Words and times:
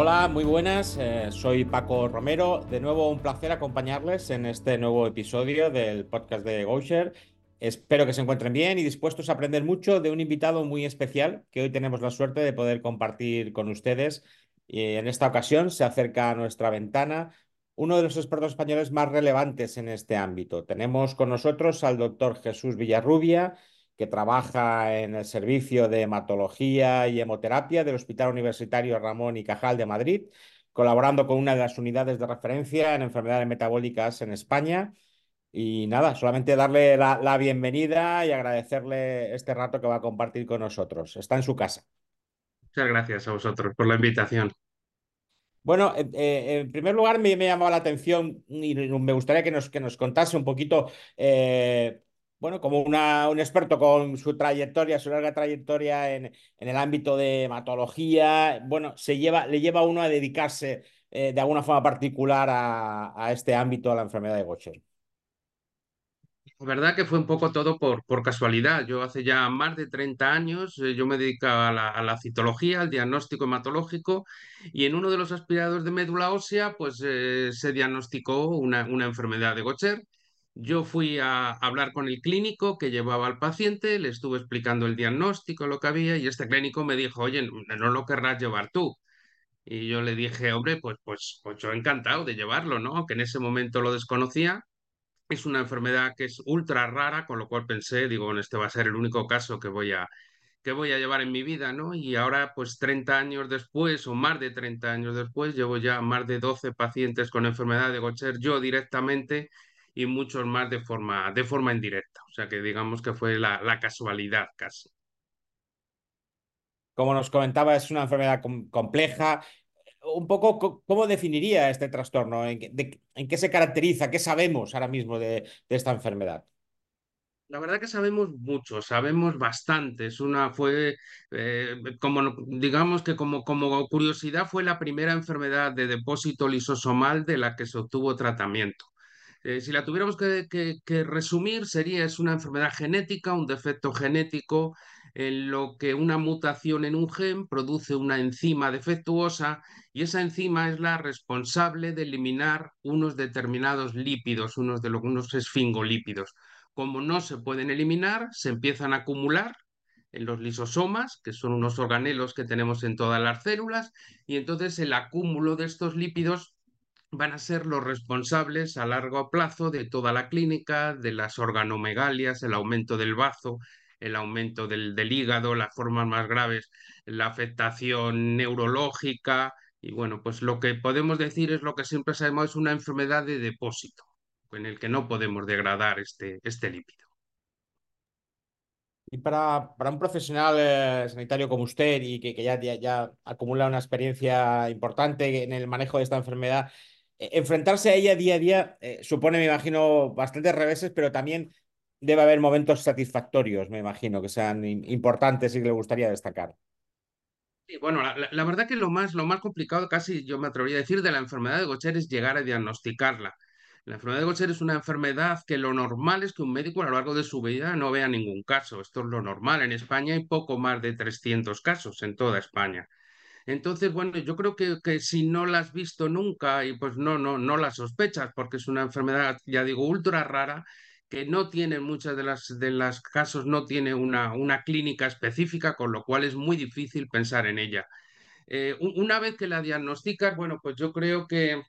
Hola, 0.00 0.28
muy 0.28 0.44
buenas. 0.44 0.96
eh, 0.96 1.26
soy 1.32 1.64
Paco 1.64 2.06
Romero. 2.06 2.64
De 2.70 2.78
nuevo, 2.78 3.10
un 3.10 3.18
placer 3.18 3.50
acompañarles 3.50 4.30
en 4.30 4.46
este 4.46 4.78
nuevo 4.78 5.08
episodio 5.08 5.70
del 5.70 6.06
podcast 6.06 6.44
de 6.44 6.62
GoShare. 6.62 7.14
Espero 7.58 8.06
que 8.06 8.12
se 8.12 8.20
encuentren 8.20 8.52
bien 8.52 8.78
y 8.78 8.84
dispuestos 8.84 9.28
a 9.28 9.32
aprender 9.32 9.64
mucho 9.64 9.98
de 9.98 10.12
un 10.12 10.20
invitado 10.20 10.64
muy 10.64 10.84
especial 10.84 11.42
que 11.50 11.62
hoy 11.62 11.70
tenemos 11.70 12.00
la 12.00 12.12
suerte 12.12 12.42
de 12.42 12.52
poder 12.52 12.80
compartir 12.80 13.52
con 13.52 13.68
ustedes. 13.68 14.22
Y 14.68 14.82
en 14.82 15.08
esta 15.08 15.26
ocasión 15.26 15.68
se 15.72 15.82
acerca 15.82 16.30
a 16.30 16.36
nuestra 16.36 16.70
ventana 16.70 17.32
uno 17.74 17.96
de 17.96 18.04
los 18.04 18.16
expertos 18.16 18.52
españoles 18.52 18.92
más 18.92 19.08
relevantes 19.08 19.78
en 19.78 19.88
este 19.88 20.14
ámbito. 20.14 20.64
Tenemos 20.64 21.16
con 21.16 21.28
nosotros 21.28 21.82
al 21.82 21.98
doctor 21.98 22.40
Jesús 22.40 22.76
Villarrubia 22.76 23.56
que 23.98 24.06
trabaja 24.06 24.98
en 25.00 25.16
el 25.16 25.24
servicio 25.24 25.88
de 25.88 26.02
hematología 26.02 27.08
y 27.08 27.20
hemoterapia 27.20 27.84
del 27.84 27.96
Hospital 27.96 28.30
Universitario 28.30 28.98
Ramón 28.98 29.36
y 29.36 29.44
Cajal 29.44 29.76
de 29.76 29.86
Madrid, 29.86 30.22
colaborando 30.72 31.26
con 31.26 31.36
una 31.36 31.54
de 31.54 31.60
las 31.60 31.76
unidades 31.78 32.18
de 32.18 32.26
referencia 32.26 32.94
en 32.94 33.02
enfermedades 33.02 33.48
metabólicas 33.48 34.22
en 34.22 34.32
España. 34.32 34.94
Y 35.50 35.86
nada, 35.88 36.14
solamente 36.14 36.54
darle 36.56 36.96
la, 36.96 37.18
la 37.20 37.36
bienvenida 37.38 38.24
y 38.24 38.32
agradecerle 38.32 39.34
este 39.34 39.54
rato 39.54 39.80
que 39.80 39.86
va 39.86 39.96
a 39.96 40.00
compartir 40.00 40.46
con 40.46 40.60
nosotros. 40.60 41.16
Está 41.16 41.36
en 41.36 41.42
su 41.42 41.56
casa. 41.56 41.82
Muchas 42.62 42.88
gracias 42.88 43.28
a 43.28 43.32
vosotros 43.32 43.74
por 43.74 43.86
la 43.86 43.96
invitación. 43.96 44.52
Bueno, 45.62 45.92
eh, 45.96 46.08
eh, 46.14 46.60
en 46.60 46.70
primer 46.70 46.94
lugar 46.94 47.18
me, 47.18 47.36
me 47.36 47.46
llamaba 47.46 47.72
la 47.72 47.76
atención 47.78 48.44
y 48.48 48.74
me 48.74 49.12
gustaría 49.12 49.42
que 49.42 49.50
nos, 49.50 49.68
que 49.68 49.80
nos 49.80 49.96
contase 49.96 50.36
un 50.36 50.44
poquito, 50.44 50.90
eh, 51.16 52.02
bueno, 52.40 52.60
como 52.60 52.80
una, 52.82 53.28
un 53.28 53.40
experto 53.40 53.78
con 53.78 54.16
su 54.16 54.36
trayectoria, 54.36 54.98
su 54.98 55.10
larga 55.10 55.34
trayectoria 55.34 56.14
en, 56.14 56.32
el 56.58 56.76
ámbito 56.76 57.16
de 57.16 57.44
hematología, 57.44 58.60
bueno, 58.66 58.96
se 58.96 59.18
lleva, 59.18 59.46
le 59.46 59.60
lleva 59.60 59.80
a 59.80 59.84
uno 59.84 60.02
a 60.02 60.08
dedicarse 60.08 60.84
eh, 61.10 61.32
de 61.32 61.40
alguna 61.40 61.62
forma 61.62 61.82
particular 61.82 62.48
a, 62.50 63.32
este 63.32 63.54
ámbito, 63.54 63.90
a 63.90 63.96
la 63.96 64.02
enfermedad 64.02 64.36
de 64.36 64.44
Gaucher. 64.44 64.82
La 66.60 66.66
verdad 66.66 66.96
que 66.96 67.04
fue 67.04 67.18
un 67.18 67.26
poco 67.26 67.52
todo 67.52 67.78
por, 67.78 68.22
casualidad. 68.22 68.84
Yo 68.86 69.02
hace 69.02 69.22
ya 69.22 69.48
más 69.48 69.76
de 69.76 69.86
30 69.88 70.32
años, 70.32 70.78
eh, 70.78 70.94
yo 70.94 71.06
me 71.06 71.16
dedicaba 71.16 71.68
a 71.68 72.02
la, 72.02 72.18
citología, 72.18 72.80
al 72.80 72.90
diagnóstico 72.90 73.44
hematológico, 73.44 74.24
y 74.72 74.84
en 74.84 74.94
uno 74.96 75.10
de 75.10 75.18
los 75.18 75.30
aspirados 75.32 75.84
de 75.84 75.92
médula 75.92 76.32
ósea, 76.32 76.74
pues 76.76 77.00
eh, 77.04 77.50
se 77.52 77.72
diagnosticó 77.72 78.48
una, 78.48 78.84
una 78.86 79.06
enfermedad 79.06 79.54
de 79.54 79.62
Gaucher. 79.62 80.02
Yo 80.60 80.84
fui 80.84 81.18
a 81.20 81.52
hablar 81.52 81.92
con 81.92 82.08
el 82.08 82.20
clínico 82.20 82.78
que 82.78 82.90
llevaba 82.90 83.28
al 83.28 83.38
paciente, 83.38 83.98
le 84.00 84.08
estuve 84.08 84.38
explicando 84.38 84.86
el 84.86 84.96
diagnóstico, 84.96 85.68
lo 85.68 85.78
que 85.78 85.86
había, 85.86 86.16
y 86.16 86.26
este 86.26 86.48
clínico 86.48 86.84
me 86.84 86.96
dijo, 86.96 87.22
oye, 87.22 87.42
no 87.42 87.90
lo 87.90 88.04
querrás 88.04 88.40
llevar 88.40 88.70
tú. 88.72 88.96
Y 89.64 89.88
yo 89.88 90.02
le 90.02 90.16
dije, 90.16 90.52
hombre, 90.52 90.78
pues, 90.78 90.96
pues, 91.04 91.40
pues 91.44 91.58
yo 91.58 91.72
encantado 91.72 92.24
de 92.24 92.34
llevarlo, 92.34 92.78
¿no? 92.80 93.06
Que 93.06 93.14
en 93.14 93.22
ese 93.22 93.38
momento 93.40 93.82
lo 93.82 93.92
desconocía. 93.92 94.64
Es 95.28 95.46
una 95.46 95.60
enfermedad 95.60 96.14
que 96.16 96.26
es 96.26 96.42
ultra 96.46 96.86
rara, 96.88 97.26
con 97.26 97.38
lo 97.38 97.48
cual 97.48 97.66
pensé, 97.66 98.08
digo, 98.08 98.26
bueno, 98.26 98.40
este 98.40 98.56
va 98.58 98.66
a 98.66 98.70
ser 98.70 98.88
el 98.88 98.96
único 98.96 99.26
caso 99.26 99.60
que 99.60 99.68
voy 99.68 99.92
a, 99.92 100.08
que 100.62 100.72
voy 100.72 100.92
a 100.92 100.98
llevar 100.98 101.20
en 101.22 101.32
mi 101.32 101.42
vida, 101.42 101.72
¿no? 101.72 101.94
Y 101.94 102.16
ahora, 102.16 102.52
pues 102.54 102.78
30 102.78 103.18
años 103.18 103.48
después, 103.48 104.06
o 104.06 104.14
más 104.14 104.40
de 104.40 104.50
30 104.50 104.92
años 104.92 105.16
después, 105.16 105.54
llevo 105.54 105.76
ya 105.78 106.00
más 106.00 106.26
de 106.26 106.40
12 106.40 106.72
pacientes 106.72 107.30
con 107.30 107.46
enfermedad 107.46 107.92
de 107.92 108.00
Gaucher, 108.00 108.38
yo 108.40 108.60
directamente, 108.60 109.50
y 110.02 110.06
muchos 110.06 110.46
más 110.46 110.70
de 110.70 110.80
forma, 110.80 111.32
de 111.32 111.44
forma 111.44 111.72
indirecta. 111.72 112.20
O 112.28 112.32
sea 112.32 112.48
que 112.48 112.60
digamos 112.62 113.02
que 113.02 113.14
fue 113.14 113.38
la, 113.38 113.62
la 113.62 113.80
casualidad 113.80 114.46
casi. 114.56 114.88
Como 116.94 117.14
nos 117.14 117.30
comentaba, 117.30 117.76
es 117.76 117.90
una 117.90 118.02
enfermedad 118.02 118.40
com- 118.42 118.68
compleja. 118.70 119.42
Un 120.02 120.26
poco, 120.26 120.58
co- 120.58 120.82
¿cómo 120.86 121.06
definiría 121.06 121.70
este 121.70 121.88
trastorno? 121.88 122.46
¿En 122.46 122.58
qué, 122.60 122.70
de- 122.72 123.00
en 123.14 123.28
qué 123.28 123.36
se 123.38 123.50
caracteriza? 123.50 124.10
¿Qué 124.10 124.18
sabemos 124.18 124.74
ahora 124.74 124.88
mismo 124.88 125.18
de, 125.18 125.42
de 125.68 125.76
esta 125.76 125.92
enfermedad? 125.92 126.44
La 127.48 127.60
verdad 127.60 127.80
que 127.80 127.86
sabemos 127.88 128.28
mucho, 128.38 128.82
sabemos 128.82 129.38
bastante. 129.38 130.06
Es 130.06 130.20
una, 130.20 130.50
fue, 130.52 130.96
eh, 131.30 131.76
como 131.98 132.34
digamos 132.46 133.02
que 133.02 133.16
como, 133.16 133.42
como 133.42 133.86
curiosidad, 133.88 134.46
fue 134.46 134.62
la 134.62 134.78
primera 134.78 135.12
enfermedad 135.12 135.72
de 135.72 135.86
depósito 135.86 136.46
lisosomal 136.46 137.24
de 137.24 137.38
la 137.38 137.56
que 137.56 137.64
se 137.66 137.78
obtuvo 137.78 138.14
tratamiento. 138.16 138.84
Eh, 139.44 139.60
si 139.60 139.70
la 139.70 139.84
tuviéramos 139.84 140.16
que, 140.16 141.04
resumir, 141.04 141.66
sería 141.66 142.04
es 142.04 142.18
una 142.18 142.32
enfermedad 142.32 142.72
genética, 142.74 143.32
un 143.32 143.46
defecto 143.46 143.92
genético 143.92 144.76
en 145.14 145.50
lo 145.50 145.76
que 145.78 145.94
una 145.94 146.18
mutación 146.18 146.84
en 146.84 146.94
un 146.94 147.10
gen 147.10 147.46
produce 147.46 147.94
una 147.94 148.18
enzima 148.18 148.70
defectuosa 148.70 149.62
y 149.92 150.02
esa 150.02 150.20
enzima 150.22 150.70
es 150.70 150.80
la 150.80 150.98
responsable 150.98 151.92
de 151.92 152.02
eliminar 152.02 152.72
unos 152.82 153.16
determinados 153.16 153.94
lípidos, 153.94 154.58
unos 154.58 154.82
de 154.82 154.90
los 154.90 155.02
unos 155.02 155.32
esfingolípidos. 155.34 156.34
Como 156.72 157.00
no 157.00 157.20
se 157.20 157.38
pueden 157.38 157.70
eliminar, 157.70 158.28
se 158.32 158.50
empiezan 158.50 158.92
a 158.92 158.98
acumular 158.98 159.56
en 160.12 160.24
los 160.24 160.40
lisosomas, 160.40 161.20
que 161.22 161.32
son 161.32 161.52
unos 161.52 161.78
organelos 161.78 162.34
que 162.34 162.44
tenemos 162.44 162.82
en 162.82 162.96
todas 162.96 163.20
las 163.20 163.42
células, 163.42 163.92
y 164.26 164.36
entonces 164.36 164.78
el 164.78 164.92
acúmulo 164.92 165.56
de 165.56 165.64
estos 165.64 165.96
lípidos 165.96 166.54
van 167.10 167.32
a 167.32 167.38
ser 167.38 167.66
los 167.66 167.82
responsables 167.82 168.76
a 168.76 168.86
largo 168.86 169.30
plazo 169.30 169.70
de 169.70 169.86
toda 169.86 170.12
la 170.12 170.28
clínica, 170.28 170.94
de 170.94 171.12
las 171.12 171.38
organomegalias, 171.38 172.42
el 172.42 172.54
aumento 172.54 172.96
del 172.96 173.14
bazo, 173.14 173.58
el 174.00 174.16
aumento 174.16 174.68
del, 174.68 174.94
del 174.94 175.12
hígado, 175.12 175.54
las 175.54 175.74
formas 175.74 176.06
más 176.06 176.28
graves, 176.28 176.70
la 177.04 177.26
afectación 177.26 178.36
neurológica. 178.36 179.54
Y 179.80 179.92
bueno, 179.92 180.22
pues 180.22 180.42
lo 180.42 180.60
que 180.60 180.74
podemos 180.74 181.18
decir 181.18 181.52
es 181.52 181.62
lo 181.62 181.74
que 181.74 181.84
siempre 181.84 182.14
sabemos, 182.14 182.50
es 182.50 182.56
una 182.56 182.72
enfermedad 182.72 183.24
de 183.24 183.38
depósito, 183.38 184.04
en 184.52 184.66
el 184.66 184.78
que 184.78 184.88
no 184.88 185.08
podemos 185.08 185.46
degradar 185.46 185.98
este, 186.00 186.40
este 186.42 186.70
lípido. 186.70 187.08
Y 189.10 189.18
para, 189.18 189.74
para 189.78 189.90
un 189.90 189.98
profesional 189.98 190.56
eh, 190.58 191.08
sanitario 191.08 191.48
como 191.48 191.62
usted 191.62 192.02
y 192.02 192.20
que, 192.20 192.34
que 192.34 192.42
ya, 192.42 192.60
ya, 192.60 193.10
acumula 193.24 193.66
una 193.66 193.78
experiencia 193.78 194.68
importante 194.68 195.44
en 195.44 195.52
el 195.54 195.66
manejo 195.66 195.96
de 195.96 196.04
esta 196.04 196.18
enfermedad, 196.18 196.70
enfrentarse 197.18 197.90
a 197.90 197.94
ella 197.94 198.16
día 198.16 198.34
a 198.36 198.38
día 198.38 198.78
eh, 198.80 199.00
supone, 199.02 199.38
me 199.38 199.46
imagino, 199.46 200.14
bastantes 200.14 200.54
reveses, 200.54 200.90
pero 200.92 201.12
también 201.12 201.52
debe 202.00 202.22
haber 202.22 202.40
momentos 202.40 202.82
satisfactorios, 202.82 203.70
me 203.70 203.78
imagino, 203.78 204.22
que 204.22 204.28
sean 204.28 204.62
im- 204.62 204.84
importantes 204.88 205.54
y 205.54 205.58
que 205.60 205.64
le 205.66 205.72
gustaría 205.72 206.10
destacar. 206.10 206.54
Y 207.66 207.76
bueno, 207.78 208.02
la, 208.02 208.44
verdad 208.44 208.66
que 208.66 208.76
lo 208.76 208.88
más, 208.90 209.12
lo 209.14 209.26
más 209.26 209.40
complicado, 209.40 209.88
casi 209.88 210.24
yo 210.24 210.38
me 210.38 210.48
atrevería 210.48 210.78
a 210.78 210.80
decir, 210.80 211.02
de 211.02 211.12
la 211.12 211.18
enfermedad 211.18 211.58
de 211.58 211.66
Gaucher 211.66 211.96
es 211.98 212.08
llegar 212.08 212.36
a 212.38 212.42
diagnosticarla. 212.42 213.34
La 213.84 213.94
enfermedad 213.96 214.20
de 214.20 214.26
Gaucher 214.26 214.50
es 214.50 214.60
una 214.62 214.72
enfermedad 214.74 215.40
que 215.46 215.58
lo 215.58 215.74
normal 215.74 216.22
es 216.22 216.32
que 216.32 216.42
un 216.42 216.52
médico 216.52 216.82
a 216.82 216.86
lo 216.86 216.92
largo 216.92 217.14
de 217.14 217.24
su 217.24 217.42
vida 217.42 217.76
no 217.76 217.90
vea 217.90 218.08
ningún 218.08 218.42
caso. 218.42 218.80
Esto 218.80 219.00
es 219.00 219.06
lo 219.06 219.20
normal. 219.22 219.62
En 219.62 219.72
España 219.72 220.14
hay 220.14 220.24
poco 220.26 220.58
más 220.58 220.80
de 220.80 220.94
300 220.94 221.60
casos 221.60 222.02
en 222.02 222.16
toda 222.16 222.38
España. 222.38 222.88
Entonces, 223.48 223.92
bueno, 223.94 224.18
yo 224.18 224.36
creo 224.36 224.54
que, 224.56 224.76
que 224.84 225.00
si 225.00 225.26
no 225.26 225.46
la 225.46 225.60
has 225.60 225.72
visto 225.72 226.08
nunca 226.10 226.66
y 226.66 226.76
pues 226.78 226.98
no, 226.98 227.16
no, 227.18 227.38
no 227.38 227.56
la 227.56 227.70
sospechas 227.70 228.30
porque 228.34 228.58
es 228.58 228.68
una 228.68 228.82
enfermedad, 228.82 229.38
ya 229.46 229.64
digo, 229.64 229.86
ultra 229.88 230.22
rara 230.22 230.64
que 231.08 231.24
no 231.24 231.48
tiene 231.48 231.80
muchas 231.80 232.14
de 232.16 232.24
las 232.24 232.58
de 232.58 232.70
los 232.70 233.00
casos 233.00 233.46
no 233.46 233.64
tiene 233.64 233.94
una, 233.94 234.34
una 234.34 234.62
clínica 234.64 235.06
específica, 235.06 235.74
con 235.76 235.92
lo 235.92 236.02
cual 236.04 236.24
es 236.24 236.34
muy 236.34 236.58
difícil 236.58 237.08
pensar 237.08 237.46
en 237.46 237.58
ella. 237.58 237.86
Eh, 238.46 238.76
una 238.80 239.18
vez 239.20 239.36
que 239.36 239.48
la 239.48 239.62
diagnosticas, 239.62 240.36
bueno, 240.36 240.60
pues 240.62 240.76
yo 240.76 240.92
creo 240.92 241.26
que 241.26 241.62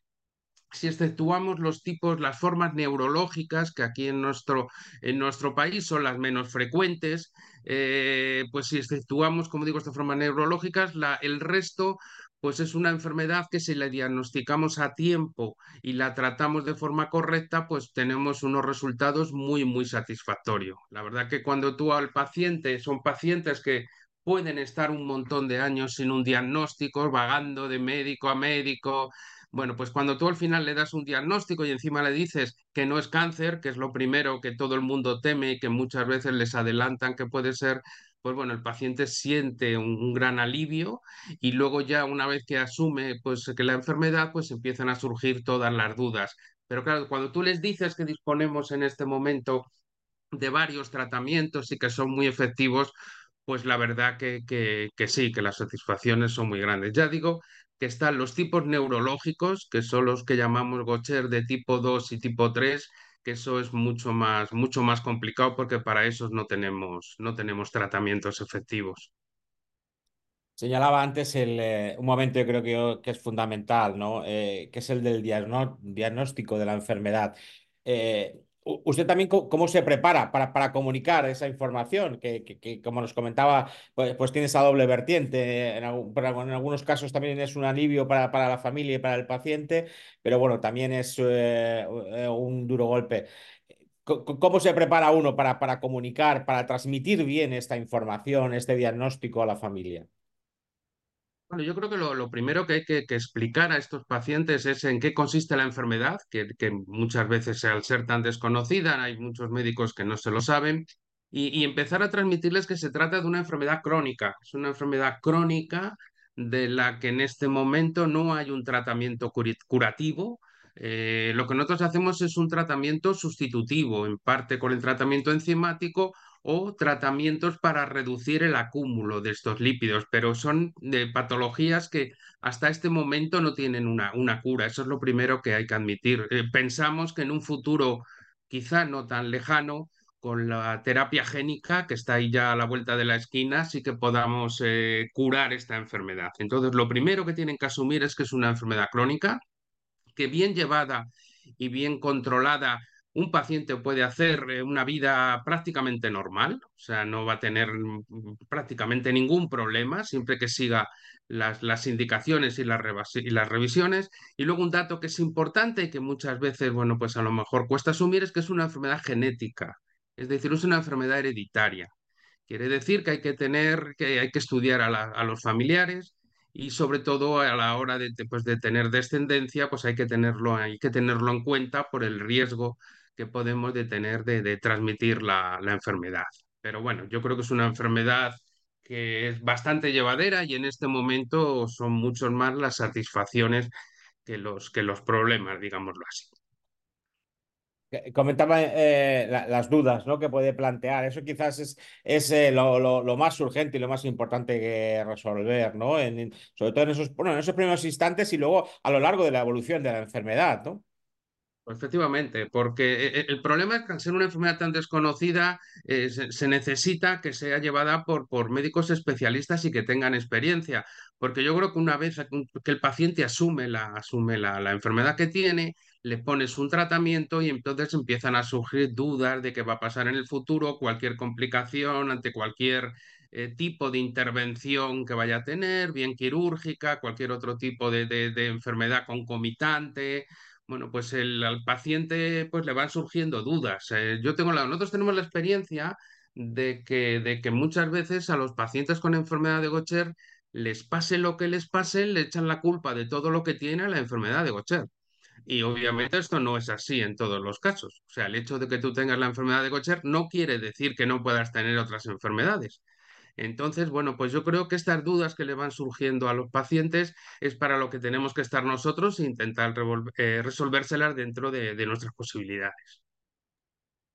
si 0.71 0.87
exceptuamos 0.87 1.59
los 1.59 1.83
tipos, 1.83 2.19
las 2.19 2.39
formas 2.39 2.73
neurológicas, 2.73 3.73
que 3.73 3.83
aquí 3.83 4.07
en 4.07 4.21
nuestro, 4.21 4.67
en 5.01 5.17
nuestro 5.19 5.55
país 5.55 5.85
son 5.85 6.03
las 6.03 6.17
menos 6.17 6.51
frecuentes, 6.51 7.31
eh, 7.65 8.45
pues 8.51 8.67
si 8.67 8.77
exceptuamos, 8.77 9.49
como 9.49 9.65
digo, 9.65 9.77
estas 9.77 9.95
formas 9.95 10.17
neurológicas, 10.17 10.93
el 11.21 11.39
resto, 11.39 11.97
pues 12.39 12.59
es 12.59 12.73
una 12.75 12.89
enfermedad 12.89 13.47
que 13.51 13.59
si 13.59 13.75
la 13.75 13.89
diagnosticamos 13.89 14.79
a 14.79 14.93
tiempo 14.93 15.57
y 15.81 15.93
la 15.93 16.13
tratamos 16.13 16.65
de 16.65 16.75
forma 16.75 17.09
correcta, 17.09 17.67
pues 17.67 17.91
tenemos 17.91 18.43
unos 18.43 18.63
resultados 18.63 19.33
muy, 19.33 19.65
muy 19.65 19.85
satisfactorios. 19.85 20.77
La 20.89 21.01
verdad 21.01 21.27
que 21.27 21.43
cuando 21.43 21.75
tú 21.75 21.91
al 21.91 22.11
paciente, 22.11 22.79
son 22.79 23.01
pacientes 23.01 23.61
que 23.61 23.85
pueden 24.23 24.57
estar 24.59 24.91
un 24.91 25.05
montón 25.05 25.47
de 25.47 25.59
años 25.59 25.95
sin 25.95 26.11
un 26.11 26.23
diagnóstico, 26.23 27.09
vagando 27.11 27.67
de 27.67 27.79
médico 27.79 28.29
a 28.29 28.35
médico, 28.35 29.09
bueno, 29.51 29.75
pues 29.75 29.89
cuando 29.89 30.17
tú 30.17 30.27
al 30.27 30.35
final 30.35 30.65
le 30.65 30.75
das 30.75 30.93
un 30.93 31.05
diagnóstico 31.05 31.65
y 31.65 31.71
encima 31.71 32.03
le 32.03 32.11
dices 32.11 32.55
que 32.73 32.85
no 32.85 32.99
es 32.99 33.07
cáncer, 33.07 33.59
que 33.59 33.69
es 33.69 33.77
lo 33.77 33.91
primero 33.91 34.41
que 34.41 34.55
todo 34.55 34.75
el 34.75 34.81
mundo 34.81 35.21
teme 35.21 35.53
y 35.53 35.59
que 35.59 35.69
muchas 35.69 36.07
veces 36.07 36.33
les 36.33 36.53
adelantan 36.53 37.15
que 37.15 37.25
puede 37.25 37.53
ser, 37.53 37.81
pues 38.21 38.35
bueno, 38.35 38.53
el 38.53 38.61
paciente 38.61 39.07
siente 39.07 39.75
un, 39.77 40.13
gran 40.13 40.39
alivio 40.39 41.01
y 41.39 41.53
luego 41.53 41.81
ya 41.81 42.05
una 42.05 42.27
vez 42.27 42.43
que 42.45 42.57
asume 42.59 43.15
pues 43.23 43.51
que 43.55 43.63
la 43.63 43.73
enfermedad, 43.73 44.31
pues 44.31 44.51
empiezan 44.51 44.89
a 44.89 44.95
surgir 44.95 45.43
todas 45.43 45.73
las 45.73 45.95
dudas. 45.95 46.35
Pero 46.67 46.83
claro, 46.83 47.07
cuando 47.09 47.31
tú 47.31 47.41
les 47.41 47.61
dices 47.61 47.95
que 47.95 48.05
disponemos 48.05 48.71
en 48.71 48.83
este 48.83 49.05
momento 49.05 49.65
de 50.31 50.49
varios 50.49 50.91
tratamientos 50.91 51.71
y 51.71 51.77
que 51.79 51.89
son 51.89 52.11
muy 52.11 52.27
efectivos, 52.27 52.91
pues 53.45 53.65
la 53.65 53.77
verdad 53.77 54.17
que, 54.17 54.43
que 54.45 55.07
sí, 55.07 55.31
que 55.31 55.41
las 55.41 55.57
satisfacciones 55.57 56.33
son 56.33 56.49
muy 56.49 56.59
grandes. 56.61 56.93
Ya 56.93 57.07
digo 57.07 57.41
que 57.79 57.85
están 57.87 58.17
los 58.17 58.35
tipos 58.35 58.65
neurológicos, 58.65 59.67
que 59.71 59.81
son 59.81 60.05
los 60.05 60.23
que 60.25 60.37
llamamos 60.37 60.85
Gaucher 60.85 61.29
de 61.29 61.43
tipo 61.45 61.79
2 61.79 62.11
y 62.11 62.19
tipo 62.19 62.51
3, 62.53 62.89
que 63.23 63.31
eso 63.31 63.59
es 63.59 63.73
mucho 63.73 64.13
más, 64.13 64.53
mucho 64.53 64.83
más 64.83 65.01
complicado 65.01 65.55
porque 65.55 65.79
para 65.79 66.05
esos 66.05 66.31
no 66.31 66.45
tenemos, 66.45 67.15
no 67.19 67.35
tenemos 67.35 67.71
tratamientos 67.71 68.41
efectivos. 68.41 69.11
Señalaba 70.55 71.01
antes 71.01 71.35
el, 71.35 71.57
eh, 71.61 71.95
un 71.97 72.05
momento 72.05 72.37
yo 72.39 72.45
creo 72.45 72.61
que, 72.61 73.01
que 73.01 73.11
es 73.11 73.21
fundamental, 73.21 73.97
¿no? 73.97 74.23
Eh, 74.25 74.69
que 74.73 74.79
es 74.79 74.89
el 74.89 75.01
del 75.03 75.21
diagnóstico 75.23 76.59
de 76.59 76.65
la 76.65 76.73
enfermedad. 76.73 77.35
Eh, 77.85 78.43
¿Usted 78.85 79.05
también 79.05 79.29
cómo 79.29 79.67
se 79.67 79.81
prepara 79.83 80.31
para, 80.31 80.53
para 80.53 80.71
comunicar 80.71 81.27
esa 81.29 81.47
información? 81.47 82.19
Que, 82.19 82.43
que, 82.43 82.81
como 82.81 83.01
nos 83.01 83.13
comentaba, 83.13 83.71
pues, 83.95 84.15
pues, 84.15 84.31
tiene 84.31 84.45
esa 84.45 84.61
doble 84.61 84.85
vertiente. 84.85 85.77
En, 85.77 85.83
en, 85.83 86.49
algunos 86.51 86.83
casos 86.83 87.11
también 87.11 87.39
es 87.39 87.55
un 87.55 87.65
alivio 87.65 88.07
para, 88.07 88.31
para, 88.31 88.49
la 88.49 88.57
familia 88.57 88.95
y 88.95 88.99
para 88.99 89.15
el 89.15 89.25
paciente, 89.27 89.87
pero 90.21 90.39
bueno, 90.39 90.59
también 90.59 90.93
es 90.93 91.17
un 91.19 92.67
duro 92.67 92.85
golpe. 92.87 93.25
¿Cómo 94.03 94.59
se 94.59 94.73
prepara 94.73 95.11
uno 95.11 95.35
para, 95.35 95.59
para 95.59 95.79
comunicar, 95.79 96.45
para 96.45 96.65
transmitir 96.65 97.23
bien 97.25 97.53
esta 97.53 97.77
información, 97.77 98.53
este 98.53 98.75
diagnóstico 98.75 99.43
a 99.43 99.45
la 99.45 99.55
familia? 99.55 100.07
Bueno, 101.49 101.63
yo 101.63 101.73
creo 101.73 101.89
que 101.89 101.97
lo, 101.97 102.29
primero 102.29 102.67
que 102.67 102.73
hay 102.73 102.85
que, 102.85 103.05
explicar 103.09 103.71
a 103.71 103.77
estos 103.77 104.05
pacientes 104.05 104.67
es 104.67 104.83
en 104.83 104.99
qué 104.99 105.15
consiste 105.15 105.57
la 105.57 105.63
enfermedad, 105.63 106.19
que, 106.29 106.45
muchas 106.85 107.27
veces 107.27 107.63
al 107.65 107.83
ser 107.83 108.05
tan 108.05 108.21
desconocida 108.21 109.01
hay 109.01 109.17
muchos 109.17 109.49
médicos 109.49 109.93
que 109.95 110.05
no 110.05 110.15
se 110.15 110.29
lo 110.29 110.41
saben, 110.41 110.85
y, 111.31 111.63
empezar 111.63 112.03
a 112.03 112.11
transmitirles 112.11 112.67
que 112.67 112.77
se 112.77 112.91
trata 112.91 113.21
de 113.21 113.27
una 113.27 113.39
enfermedad 113.39 113.81
crónica. 113.83 114.35
Es 114.41 114.53
una 114.53 114.69
enfermedad 114.69 115.17
crónica 115.21 115.95
de 116.35 116.69
la 116.69 116.99
que 116.99 117.09
en 117.09 117.21
este 117.21 117.47
momento 117.47 118.05
no 118.07 118.35
hay 118.35 118.51
un 118.51 118.63
tratamiento 118.63 119.31
curativo. 119.67 120.39
Eh, 120.75 121.33
lo 121.35 121.47
que 121.47 121.55
nosotros 121.55 121.81
hacemos 121.81 122.21
es 122.21 122.37
un 122.37 122.47
tratamiento 122.47 123.13
sustitutivo, 123.15 124.05
en 124.05 124.17
parte 124.19 124.59
con 124.59 124.71
el 124.71 124.81
tratamiento 124.81 125.31
enzimático 125.31 126.13
o 126.41 126.75
tratamientos 126.75 127.57
para 127.59 127.85
reducir 127.85 128.43
el 128.43 128.55
acúmulo 128.55 129.21
de 129.21 129.31
estos 129.31 129.59
lípidos, 129.59 130.05
pero 130.11 130.35
son 130.35 130.73
de 130.81 131.07
patologías 131.07 131.89
que 131.89 132.13
hasta 132.41 132.69
este 132.69 132.89
momento 132.89 133.41
no 133.41 133.53
tienen 133.53 133.87
una, 133.87 134.13
una 134.13 134.41
cura. 134.41 134.65
Eso 134.65 134.83
es 134.83 134.87
lo 134.87 134.99
primero 134.99 135.41
que 135.41 135.53
hay 135.55 135.67
que 135.67 135.75
admitir. 135.75 136.27
Eh, 136.31 136.43
pensamos 136.51 137.13
que 137.13 137.23
en 137.23 137.31
un 137.31 137.41
futuro 137.41 138.03
quizá 138.47 138.85
no 138.85 139.05
tan 139.05 139.31
lejano, 139.31 139.89
con 140.19 140.49
la 140.49 140.83
terapia 140.83 141.25
génica, 141.25 141.87
que 141.87 141.93
está 141.93 142.15
ahí 142.15 142.31
ya 142.31 142.51
a 142.51 142.55
la 142.55 142.65
vuelta 142.65 142.97
de 142.97 143.05
la 143.05 143.15
esquina, 143.15 143.65
sí 143.65 143.81
que 143.81 143.93
podamos 143.93 144.61
eh, 144.65 145.09
curar 145.13 145.53
esta 145.53 145.77
enfermedad. 145.77 146.31
Entonces, 146.39 146.75
lo 146.75 146.89
primero 146.89 147.25
que 147.25 147.33
tienen 147.33 147.57
que 147.57 147.67
asumir 147.67 148.03
es 148.03 148.15
que 148.15 148.23
es 148.23 148.33
una 148.33 148.49
enfermedad 148.49 148.87
crónica, 148.91 149.39
que 150.15 150.27
bien 150.27 150.55
llevada 150.55 151.07
y 151.57 151.69
bien 151.69 151.99
controlada 151.99 152.79
un 153.13 153.31
paciente 153.31 153.75
puede 153.77 154.03
hacer 154.03 154.43
eh, 154.49 154.63
una 154.63 154.83
vida 154.83 155.41
prácticamente 155.43 156.11
normal, 156.11 156.61
o 156.63 156.79
sea, 156.79 157.05
no 157.05 157.25
va 157.25 157.33
a 157.33 157.39
tener 157.39 157.69
mm, 157.73 158.37
prácticamente 158.47 159.11
ningún 159.13 159.49
problema 159.49 160.03
siempre 160.03 160.37
que 160.37 160.47
siga 160.47 160.87
las, 161.27 161.87
indicaciones 161.87 162.59
y 162.59 162.65
las, 162.65 162.79
revisiones. 163.49 164.09
Y 164.37 164.45
luego 164.45 164.63
un 164.63 164.71
dato 164.71 164.99
que 164.99 165.07
es 165.07 165.19
importante 165.19 165.83
y 165.83 165.89
que 165.89 165.99
muchas 165.99 166.39
veces, 166.39 166.71
bueno, 166.71 166.97
pues 166.97 167.17
a 167.17 167.21
lo 167.21 167.31
mejor 167.31 167.67
cuesta 167.67 167.91
asumir 167.91 168.23
es 168.23 168.31
que 168.31 168.39
es 168.41 168.49
una 168.49 168.65
enfermedad 168.65 169.01
genética, 169.03 169.75
es 170.15 170.27
decir, 170.29 170.51
es 170.53 170.63
una 170.63 170.77
enfermedad 170.77 171.19
hereditaria. 171.19 171.87
Quiere 172.47 172.67
decir 172.67 173.03
que 173.03 173.11
hay 173.11 173.21
que 173.21 173.33
tener, 173.33 173.93
que 173.97 174.19
hay 174.19 174.31
que 174.31 174.39
estudiar 174.39 174.81
a 174.81 175.23
los 175.23 175.41
familiares, 175.41 176.15
y 176.53 176.71
sobre 176.71 176.99
todo 176.99 177.39
a 177.39 177.55
la 177.55 177.75
hora 177.77 177.97
de, 177.97 178.11
pues, 178.29 178.43
de 178.43 178.57
tener 178.57 178.89
descendencia, 178.89 179.69
pues 179.69 179.85
hay 179.85 179.95
que 179.95 180.05
tenerlo, 180.05 180.55
hay 180.55 180.79
que 180.79 180.89
tenerlo 180.89 181.31
en 181.31 181.43
cuenta 181.43 181.89
por 181.89 182.03
el 182.03 182.19
riesgo 182.19 182.77
que 183.15 183.27
podemos 183.27 183.73
de 183.73 183.85
tener 183.85 184.23
de, 184.23 184.57
transmitir 184.57 185.21
la, 185.21 185.59
enfermedad. 185.63 186.23
Pero 186.61 186.81
bueno, 186.81 187.05
yo 187.09 187.21
creo 187.21 187.35
que 187.35 187.43
es 187.43 187.51
una 187.51 187.67
enfermedad 187.67 188.33
que 188.83 189.29
es 189.29 189.41
bastante 189.41 189.91
llevadera 189.91 190.43
y 190.45 190.55
en 190.55 190.65
este 190.65 190.87
momento 190.87 191.67
son 191.67 191.93
muchos 191.93 192.31
más 192.31 192.55
las 192.55 192.77
satisfacciones 192.77 193.69
que 194.25 194.37
los, 194.37 194.69
que 194.71 194.83
los 194.83 195.01
problemas, 195.01 195.59
digámoslo 195.59 196.03
así. 196.07 196.38
Comentaba 198.13 198.61
eh, 198.61 199.27
las 199.29 199.67
dudas 199.69 200.05
¿no? 200.05 200.19
que 200.19 200.29
puede 200.29 200.53
plantear. 200.53 201.05
Eso 201.05 201.23
quizás 201.23 201.57
es, 201.57 201.77
es 202.03 202.29
eh, 202.29 202.51
lo, 202.51 203.17
más 203.17 203.39
urgente 203.39 203.77
y 203.77 203.81
lo 203.81 203.87
más 203.87 204.05
importante 204.05 204.59
que 204.59 205.03
resolver, 205.03 205.73
¿no? 205.75 205.93
Sobre 206.53 206.71
todo 206.71 206.83
en 206.83 206.89
esos, 206.91 207.15
bueno, 207.15 207.33
en 207.33 207.39
esos 207.39 207.55
primeros 207.55 207.83
instantes 207.85 208.31
y 208.33 208.37
luego 208.37 208.69
a 208.83 208.91
lo 208.91 208.99
largo 208.99 209.23
de 209.23 209.31
la 209.31 209.41
evolución 209.41 209.81
de 209.81 209.91
la 209.91 209.99
enfermedad. 209.99 210.63
¿no? 210.63 210.83
Efectivamente, 211.65 212.47
porque 212.47 213.07
eh, 213.07 213.25
el 213.27 213.41
problema 213.41 213.77
es 213.77 213.85
que 213.85 213.93
al 213.93 213.99
ser 213.99 214.13
una 214.13 214.25
enfermedad 214.25 214.59
tan 214.59 214.71
desconocida, 214.71 215.59
se, 215.83 216.47
necesita 216.47 217.21
que 217.21 217.33
sea 217.33 217.57
llevada 217.57 218.05
por, 218.05 218.27
por 218.27 218.51
médicos 218.51 218.91
especialistas 218.91 219.65
y 219.65 219.71
que 219.71 219.81
tengan 219.81 220.13
experiencia. 220.13 220.85
Porque 221.17 221.43
yo 221.43 221.55
creo 221.57 221.73
que 221.73 221.79
una 221.79 221.97
vez 221.97 222.17
que 222.63 222.71
el 222.71 222.79
paciente 222.79 223.23
asume 223.23 223.67
la, 223.67 223.87
asume 223.95 224.37
la, 224.37 224.59
la 224.59 224.71
enfermedad 224.71 225.15
que 225.15 225.27
tiene, 225.27 225.75
le 226.03 226.17
pones 226.17 226.57
un 226.57 226.69
tratamiento 226.69 227.41
y 227.41 227.49
entonces 227.49 227.93
empiezan 227.93 228.35
a 228.35 228.43
surgir 228.43 228.93
dudas 228.93 229.41
de 229.41 229.53
qué 229.53 229.61
va 229.63 229.73
a 229.73 229.79
pasar 229.79 230.07
en 230.07 230.15
el 230.15 230.27
futuro, 230.27 230.77
cualquier 230.77 231.15
complicación 231.17 232.11
ante 232.11 232.31
cualquier 232.31 232.93
tipo 233.57 233.91
de 233.91 233.99
intervención 233.99 235.05
que 235.05 235.13
vaya 235.13 235.37
a 235.37 235.43
tener, 235.43 235.91
bien 235.93 236.15
quirúrgica, 236.15 236.99
cualquier 236.99 237.31
otro 237.31 237.57
tipo 237.57 237.91
de, 237.91 238.33
enfermedad 238.47 239.05
concomitante 239.05 240.25
bueno, 240.69 240.91
pues 240.91 241.13
al 241.15 241.63
paciente 241.65 242.47
pues 242.51 242.65
le 242.65 242.73
van 242.73 242.89
surgiendo 242.91 243.41
dudas. 243.43 243.87
Eh, 243.91 244.19
yo 244.23 244.35
tengo 244.35 244.53
la, 244.53 244.65
nosotros 244.65 244.91
tenemos 244.91 245.15
la 245.15 245.21
experiencia 245.23 245.97
de 246.35 246.83
que, 246.85 247.19
de 247.19 247.41
que 247.41 247.51
muchas 247.51 247.89
veces 247.91 248.29
a 248.29 248.37
los 248.37 248.53
pacientes 248.53 248.99
con 248.99 249.15
enfermedad 249.15 249.61
de 249.61 249.69
Gaucher 249.69 250.13
les 250.51 250.83
pase 250.83 251.17
lo 251.17 251.37
que 251.37 251.47
les 251.47 251.67
pase, 251.69 252.05
le 252.05 252.21
echan 252.21 252.47
la 252.47 252.61
culpa 252.61 252.93
de 252.93 253.07
todo 253.07 253.31
lo 253.31 253.43
que 253.43 253.55
tiene 253.55 253.83
a 253.83 253.89
la 253.89 253.99
enfermedad 253.99 254.45
de 254.45 254.51
Gaucher. 254.51 254.85
Y 255.51 255.63
obviamente 255.63 256.19
esto 256.19 256.39
no 256.39 256.57
es 256.57 256.69
así 256.69 257.01
en 257.01 257.15
todos 257.15 257.41
los 257.41 257.59
casos. 257.59 258.03
O 258.05 258.09
sea, 258.11 258.27
el 258.27 258.35
hecho 258.35 258.59
de 258.59 258.67
que 258.67 258.77
tú 258.77 258.93
tengas 258.93 259.17
la 259.17 259.25
enfermedad 259.25 259.63
de 259.63 259.71
Gaucher 259.71 260.01
no 260.03 260.27
quiere 260.27 260.59
decir 260.59 260.93
que 260.95 261.07
no 261.07 261.23
puedas 261.23 261.51
tener 261.51 261.75
otras 261.79 262.05
enfermedades. 262.05 262.83
Entonces, 263.35 263.89
bueno, 263.89 264.15
pues 264.15 264.31
yo 264.31 264.43
creo 264.43 264.67
que 264.67 264.75
estas 264.75 265.03
dudas 265.03 265.33
que 265.33 265.45
le 265.45 265.55
van 265.55 265.71
surgiendo 265.71 266.29
a 266.29 266.35
los 266.35 266.51
pacientes 266.51 267.15
es 267.41 267.55
para 267.55 267.79
lo 267.79 267.89
que 267.89 267.97
tenemos 267.97 268.35
que 268.35 268.41
estar 268.41 268.63
nosotros 268.63 269.19
e 269.19 269.25
intentar 269.25 269.73
eh, 270.17 270.41
resolvérselas 270.43 271.15
dentro 271.15 271.49
de, 271.49 271.73
nuestras 271.87 272.13
posibilidades. 272.13 273.01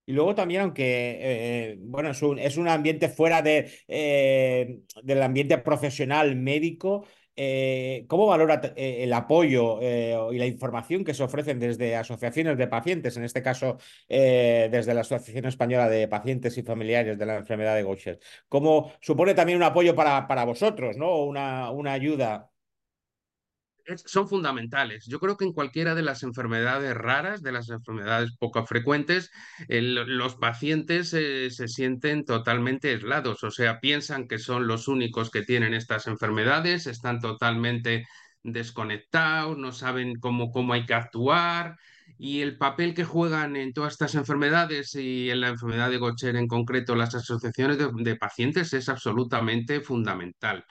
Y 0.07 0.13
luego 0.13 0.37
también, 0.37 0.61
aunque 0.61 0.85
eh, 0.85 1.19
eh, 1.73 1.77
bueno, 1.81 2.11
es 2.11 2.23
un, 2.23 2.39
es 2.39 2.57
un, 2.59 2.69
ambiente 2.69 3.09
fuera 3.09 3.43
de, 3.43 3.73
del 5.03 5.23
ambiente 5.23 5.59
profesional 5.59 6.37
médico, 6.37 7.09
eh, 7.37 8.05
¿Cómo 8.09 8.27
valora 8.27 8.61
eh, 8.77 8.99
el 9.05 9.13
apoyo 9.13 9.79
eh, 9.83 10.17
y 10.33 10.39
la 10.39 10.47
información 10.47 11.05
que 11.05 11.15
se 11.15 11.23
ofrecen 11.23 11.59
desde 11.59 11.97
asociaciones 11.97 12.57
de 12.59 12.67
pacientes, 12.69 13.17
en 13.17 13.25
este 13.25 13.43
caso 13.43 13.79
desde 14.09 14.95
la 14.95 15.01
Asociación 15.01 15.47
Española 15.47 15.89
de 15.89 16.09
Pacientes 16.09 16.57
y 16.59 16.63
Familiares 16.63 17.19
de 17.19 17.27
la 17.27 17.37
Enfermedad 17.37 17.75
de 17.75 17.83
Gaucher? 17.83 18.19
¿Cómo 18.49 18.93
supone 19.01 19.35
también 19.35 19.59
un 19.59 19.65
apoyo 19.65 19.95
para, 19.95 20.27
para 20.27 20.45
vosotros, 20.45 20.97
¿no? 20.97 21.25
Una, 21.25 21.71
una 21.71 21.93
ayuda 21.93 22.51
son 24.05 24.29
fundamentales. 24.29 25.07
Yo 25.07 25.21
creo 25.21 25.37
que 25.37 25.45
en 25.45 25.53
cualquiera 25.53 25.95
de 25.95 26.03
las 26.03 26.23
enfermedades 26.23 26.95
raras, 26.95 27.43
de 27.43 27.53
las 27.53 27.69
enfermedades 27.69 28.37
poco 28.39 28.65
frecuentes, 28.67 29.31
los 29.69 30.37
pacientes 30.37 31.11
se 31.11 31.69
sienten 31.69 32.25
totalmente 32.25 32.91
aislados, 32.91 33.45
o 33.45 33.51
sea, 33.51 33.81
piensan 33.81 34.29
que 34.29 34.39
son 34.39 34.67
los 34.67 34.89
únicos 34.89 35.31
que 35.31 35.43
tienen 35.43 35.75
estas 35.75 36.07
enfermedades, 36.07 36.87
están 36.87 37.21
totalmente 37.21 38.07
desconectados, 38.43 39.59
no 39.59 39.73
saben 39.73 40.17
cómo, 40.21 40.51
cómo 40.51 40.75
hay 40.75 40.87
que 40.87 40.95
actuar. 40.95 41.77
Y 42.19 42.43
el 42.43 42.59
papel 42.59 42.95
que 42.95 43.05
juegan 43.05 43.57
en 43.57 43.73
todas 43.73 43.95
estas 43.95 44.15
enfermedades 44.15 44.95
y 44.95 45.31
en 45.31 45.41
la 45.41 45.49
enfermedad 45.49 45.91
de 45.91 45.99
Gaucher 45.99 46.37
en 46.37 46.47
concreto 46.47 46.95
las 46.95 47.15
asociaciones 47.15 47.79
de 47.79 48.17
pacientes 48.17 48.73
es 48.75 48.89
absolutamente 48.89 49.81
fundamental. 49.81 50.65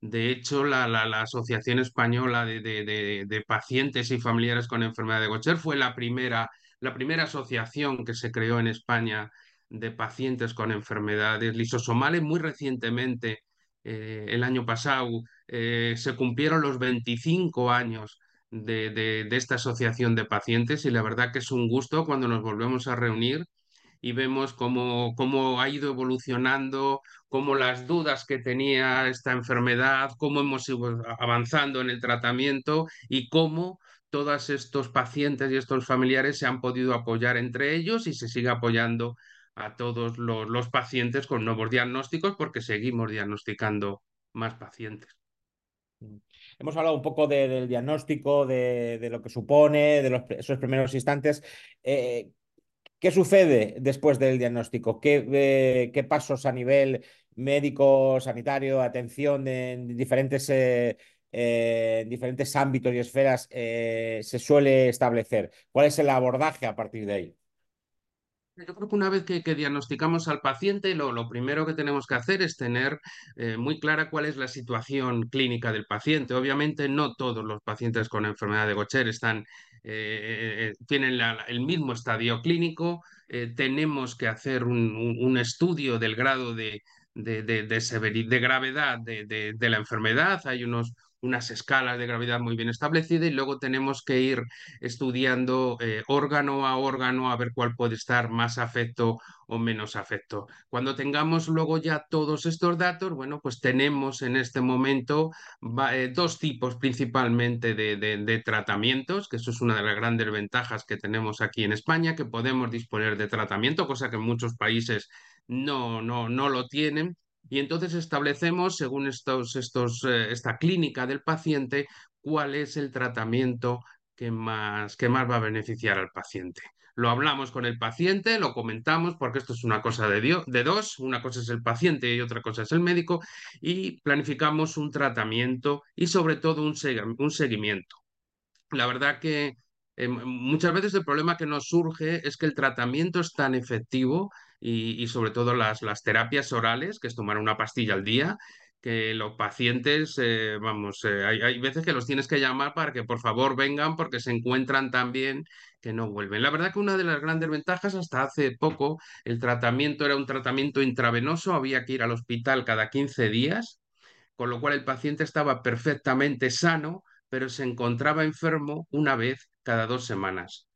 De 0.00 0.30
hecho, 0.30 0.64
la, 0.64 0.84
Asociación 1.22 1.80
Española 1.80 2.44
de, 2.44 3.44
Pacientes 3.46 4.10
y 4.10 4.20
Familiares 4.20 4.68
con 4.68 4.82
Enfermedad 4.82 5.20
de 5.20 5.28
Gaucher 5.28 5.56
fue 5.56 5.76
la 5.76 5.94
primera, 5.94 6.48
la 6.80 6.94
primera 6.94 7.24
asociación 7.24 8.04
que 8.04 8.14
se 8.14 8.30
creó 8.30 8.60
en 8.60 8.68
España 8.68 9.30
de 9.68 9.90
pacientes 9.90 10.54
con 10.54 10.72
enfermedades 10.72 11.56
lisosomales. 11.56 12.22
Muy 12.22 12.38
recientemente, 12.40 13.40
eh, 13.84 14.26
el 14.28 14.44
año 14.44 14.64
pasado, 14.66 15.08
eh, 15.48 15.94
se 15.96 16.16
cumplieron 16.16 16.62
los 16.62 16.78
25 16.78 17.70
años 17.70 18.18
de, 18.50 19.28
esta 19.32 19.56
asociación 19.56 20.14
de 20.14 20.24
pacientes 20.24 20.84
y 20.84 20.90
la 20.90 21.02
verdad 21.02 21.32
que 21.32 21.40
es 21.40 21.50
un 21.50 21.68
gusto 21.68 22.06
cuando 22.06 22.28
nos 22.28 22.42
volvemos 22.42 22.86
a 22.88 22.96
reunir 22.96 23.44
y 24.00 24.12
vemos 24.12 24.52
cómo, 24.52 25.14
cómo 25.16 25.60
ha 25.60 25.68
ido 25.68 25.90
evolucionando, 25.90 27.02
cómo 27.28 27.54
las 27.54 27.86
dudas 27.86 28.24
que 28.24 28.38
tenía 28.38 29.08
esta 29.08 29.32
enfermedad, 29.32 30.10
cómo 30.18 30.40
hemos 30.40 30.68
ido 30.68 31.02
avanzando 31.18 31.80
en 31.80 31.90
el 31.90 32.00
tratamiento 32.00 32.86
y 33.08 33.28
cómo 33.28 33.80
todos 34.10 34.50
estos 34.50 34.88
pacientes 34.88 35.50
y 35.50 35.56
estos 35.56 35.84
familiares 35.86 36.38
se 36.38 36.46
han 36.46 36.60
podido 36.60 36.94
apoyar 36.94 37.36
entre 37.36 37.74
ellos 37.74 38.06
y 38.06 38.14
se 38.14 38.28
sigue 38.28 38.48
apoyando 38.48 39.16
a 39.54 39.76
todos 39.76 40.18
los, 40.18 40.48
los 40.48 40.68
pacientes 40.70 41.26
con 41.26 41.44
nuevos 41.44 41.68
diagnósticos 41.68 42.36
porque 42.36 42.60
seguimos 42.60 43.10
diagnosticando 43.10 44.02
más 44.32 44.54
pacientes. 44.54 45.16
Mm. 46.00 46.18
Hemos 46.60 46.76
hablado 46.76 46.96
un 46.96 47.02
poco 47.02 47.26
de, 47.26 47.48
del 47.48 47.68
diagnóstico, 47.68 48.46
de, 48.46 48.98
de, 48.98 49.10
lo 49.10 49.20
que 49.20 49.28
supone, 49.28 50.02
de 50.02 50.10
los, 50.10 50.22
esos 50.30 50.58
primeros 50.58 50.94
instantes. 50.94 51.42
Eh, 51.82 52.30
¿Qué 53.00 53.12
sucede 53.12 53.76
después 53.80 54.18
del 54.18 54.38
diagnóstico? 54.38 55.00
¿Qué, 55.00 55.24
eh, 55.32 55.90
qué, 55.94 56.02
pasos 56.02 56.46
a 56.46 56.52
nivel 56.52 57.04
médico, 57.36 58.20
sanitario, 58.20 58.82
atención 58.82 59.46
en 59.46 59.96
diferentes, 59.96 60.50
eh, 60.50 60.96
eh, 61.30 62.00
en 62.02 62.08
diferentes 62.08 62.56
ámbitos 62.56 62.92
y 62.92 62.98
esferas 62.98 63.48
se 63.50 64.38
suele 64.40 64.88
establecer? 64.88 65.52
¿Cuál 65.70 65.86
es 65.86 65.98
el 66.00 66.10
abordaje 66.10 66.66
a 66.66 66.74
partir 66.74 67.06
de 67.06 67.12
ahí? 67.12 67.36
Yo 68.56 68.74
creo 68.74 68.88
que 68.88 68.96
una 68.96 69.08
vez 69.08 69.22
que, 69.22 69.54
diagnosticamos 69.54 70.26
al 70.26 70.40
paciente, 70.40 70.92
lo, 70.96 71.28
primero 71.28 71.64
que 71.64 71.74
tenemos 71.74 72.08
que 72.08 72.16
hacer 72.16 72.42
es 72.42 72.56
tener 72.56 72.98
muy 73.56 73.78
clara 73.78 74.10
cuál 74.10 74.24
es 74.24 74.36
la 74.36 74.48
situación 74.48 75.28
clínica 75.28 75.70
del 75.70 75.86
paciente. 75.86 76.34
Obviamente 76.34 76.88
no 76.88 77.14
todos 77.14 77.44
los 77.44 77.62
pacientes 77.62 78.08
con 78.08 78.26
enfermedad 78.26 78.66
de 78.66 78.74
Gaucher 78.74 79.06
están, 79.06 79.46
eh, 79.84 80.72
eh, 80.72 80.74
tienen 80.86 81.18
la, 81.18 81.44
el 81.48 81.60
mismo 81.60 81.92
estadio 81.92 82.42
clínico. 82.42 83.02
tenemos 83.56 84.16
que 84.16 84.26
hacer 84.28 84.64
un, 84.64 85.16
un, 85.20 85.36
estudio 85.36 85.98
del 85.98 86.16
grado 86.16 86.54
de, 86.54 86.82
de, 87.14 87.42
de, 87.42 87.62
de, 87.64 88.24
de 88.24 88.38
gravedad 88.40 88.98
de, 89.00 89.56
la 89.60 89.76
enfermedad. 89.76 90.40
Hay 90.46 90.64
unos, 90.64 90.94
unas 91.20 91.50
escalas 91.50 91.98
de 91.98 92.06
gravedad 92.06 92.40
muy 92.40 92.56
bien 92.56 92.68
establecidas 92.68 93.28
y 93.28 93.32
luego 93.32 93.58
tenemos 93.58 94.02
que 94.02 94.20
ir 94.20 94.42
estudiando 94.80 95.76
eh, 95.80 96.02
órgano 96.06 96.66
a 96.66 96.76
órgano 96.76 97.30
a 97.30 97.36
ver 97.36 97.50
cuál 97.54 97.74
puede 97.74 97.94
estar 97.94 98.30
más 98.30 98.58
afecto 98.58 99.18
o 99.46 99.58
menos 99.58 99.96
afecto. 99.96 100.46
Cuando 100.68 100.94
tengamos 100.94 101.48
luego 101.48 101.78
ya 101.78 102.04
todos 102.10 102.46
estos 102.46 102.76
datos, 102.78 103.12
bueno, 103.12 103.40
pues 103.42 103.60
tenemos 103.60 104.22
en 104.22 104.36
este 104.36 104.60
momento 104.60 105.30
eh, 105.92 106.12
dos 106.14 106.38
tipos 106.38 106.76
principalmente 106.76 107.74
de, 107.74 107.96
de, 107.96 108.18
de, 108.18 108.38
tratamientos, 108.40 109.28
que 109.28 109.36
eso 109.36 109.50
es 109.50 109.60
una 109.60 109.76
de 109.76 109.82
las 109.82 109.96
grandes 109.96 110.30
ventajas 110.30 110.84
que 110.84 110.98
tenemos 110.98 111.40
aquí 111.40 111.64
en 111.64 111.72
España, 111.72 112.14
que 112.14 112.26
podemos 112.26 112.70
disponer 112.70 113.16
de 113.16 113.28
tratamiento, 113.28 113.86
cosa 113.86 114.10
que 114.10 114.16
en 114.16 114.22
muchos 114.22 114.54
países 114.54 115.08
no, 115.46 116.02
no, 116.02 116.28
no 116.28 116.48
lo 116.48 116.68
tienen. 116.68 117.16
Y 117.48 117.58
entonces 117.58 117.94
establecemos, 117.94 118.76
según 118.76 119.06
estos, 119.06 119.56
estos, 119.56 120.04
eh, 120.04 120.30
esta 120.30 120.58
clínica 120.58 121.06
del 121.06 121.22
paciente, 121.22 121.86
cuál 122.20 122.54
es 122.54 122.76
el 122.76 122.90
tratamiento 122.90 123.80
que 124.14 124.30
más, 124.30 124.96
que 124.96 125.08
más 125.08 125.30
va 125.30 125.36
a 125.36 125.40
beneficiar 125.40 125.98
al 125.98 126.10
paciente. 126.10 126.62
Lo 126.94 127.10
hablamos 127.10 127.52
con 127.52 127.64
el 127.64 127.78
paciente, 127.78 128.40
lo 128.40 128.52
comentamos, 128.52 129.14
porque 129.16 129.38
esto 129.38 129.52
es 129.52 129.62
una 129.62 129.80
cosa 129.80 130.08
de, 130.08 130.20
dio, 130.20 130.42
de 130.48 130.64
dos, 130.64 130.98
una 130.98 131.22
cosa 131.22 131.40
es 131.40 131.48
el 131.48 131.62
paciente 131.62 132.12
y 132.12 132.20
otra 132.20 132.42
cosa 132.42 132.62
es 132.62 132.72
el 132.72 132.80
médico, 132.80 133.20
y 133.60 134.00
planificamos 134.00 134.76
un 134.76 134.90
tratamiento 134.90 135.84
y 135.94 136.08
sobre 136.08 136.36
todo 136.36 136.62
un, 136.62 136.74
un 137.18 137.30
seguimiento. 137.30 137.96
La 138.72 138.86
verdad 138.86 139.20
que 139.20 139.58
eh, 139.96 140.08
muchas 140.08 140.72
veces 140.72 140.92
el 140.94 141.04
problema 141.04 141.36
que 141.36 141.46
nos 141.46 141.68
surge 141.68 142.26
es 142.26 142.36
que 142.36 142.46
el 142.46 142.54
tratamiento 142.54 143.20
es 143.20 143.32
tan 143.32 143.54
efectivo 143.54 144.30
y, 144.60 145.06
sobre 145.08 145.30
todo 145.30 145.54
las, 145.54 145.82
las, 145.82 146.02
terapias 146.02 146.52
orales, 146.52 146.98
que 146.98 147.08
es 147.08 147.14
tomar 147.14 147.38
una 147.38 147.56
pastilla 147.56 147.94
al 147.94 148.04
día, 148.04 148.36
que 148.80 149.14
los 149.14 149.34
pacientes, 149.36 150.14
eh, 150.22 150.56
vamos, 150.60 151.04
eh, 151.04 151.24
hay, 151.24 151.40
hay, 151.42 151.58
veces 151.58 151.84
que 151.84 151.92
los 151.92 152.06
tienes 152.06 152.28
que 152.28 152.40
llamar 152.40 152.74
para 152.74 152.92
que 152.92 153.04
por 153.04 153.20
favor 153.20 153.56
vengan 153.56 153.96
porque 153.96 154.20
se 154.20 154.30
encuentran 154.30 154.90
tan 154.90 155.12
bien 155.12 155.44
que 155.80 155.92
no 155.92 156.10
vuelven. 156.10 156.42
La 156.42 156.50
verdad 156.50 156.72
que 156.72 156.78
una 156.78 156.96
de 156.96 157.04
las 157.04 157.20
grandes 157.20 157.50
ventajas, 157.50 157.94
hasta 157.94 158.22
hace 158.22 158.56
poco, 158.56 158.98
el 159.24 159.40
tratamiento 159.40 160.04
era 160.06 160.16
un 160.16 160.26
tratamiento 160.26 160.82
intravenoso, 160.82 161.54
había 161.54 161.84
que 161.84 161.94
ir 161.94 162.02
al 162.02 162.12
hospital 162.12 162.64
cada 162.64 162.88
15 162.90 163.28
días, 163.30 163.80
con 164.36 164.50
lo 164.50 164.60
cual 164.60 164.74
el 164.74 164.84
paciente 164.84 165.24
estaba 165.24 165.62
perfectamente 165.62 166.50
sano, 166.50 167.02
pero 167.28 167.48
se 167.48 167.64
encontraba 167.64 168.24
enfermo 168.24 168.86
una 168.90 169.16
vez 169.16 169.50
cada 169.62 169.86
dos 169.86 170.06
semanas. 170.06 170.67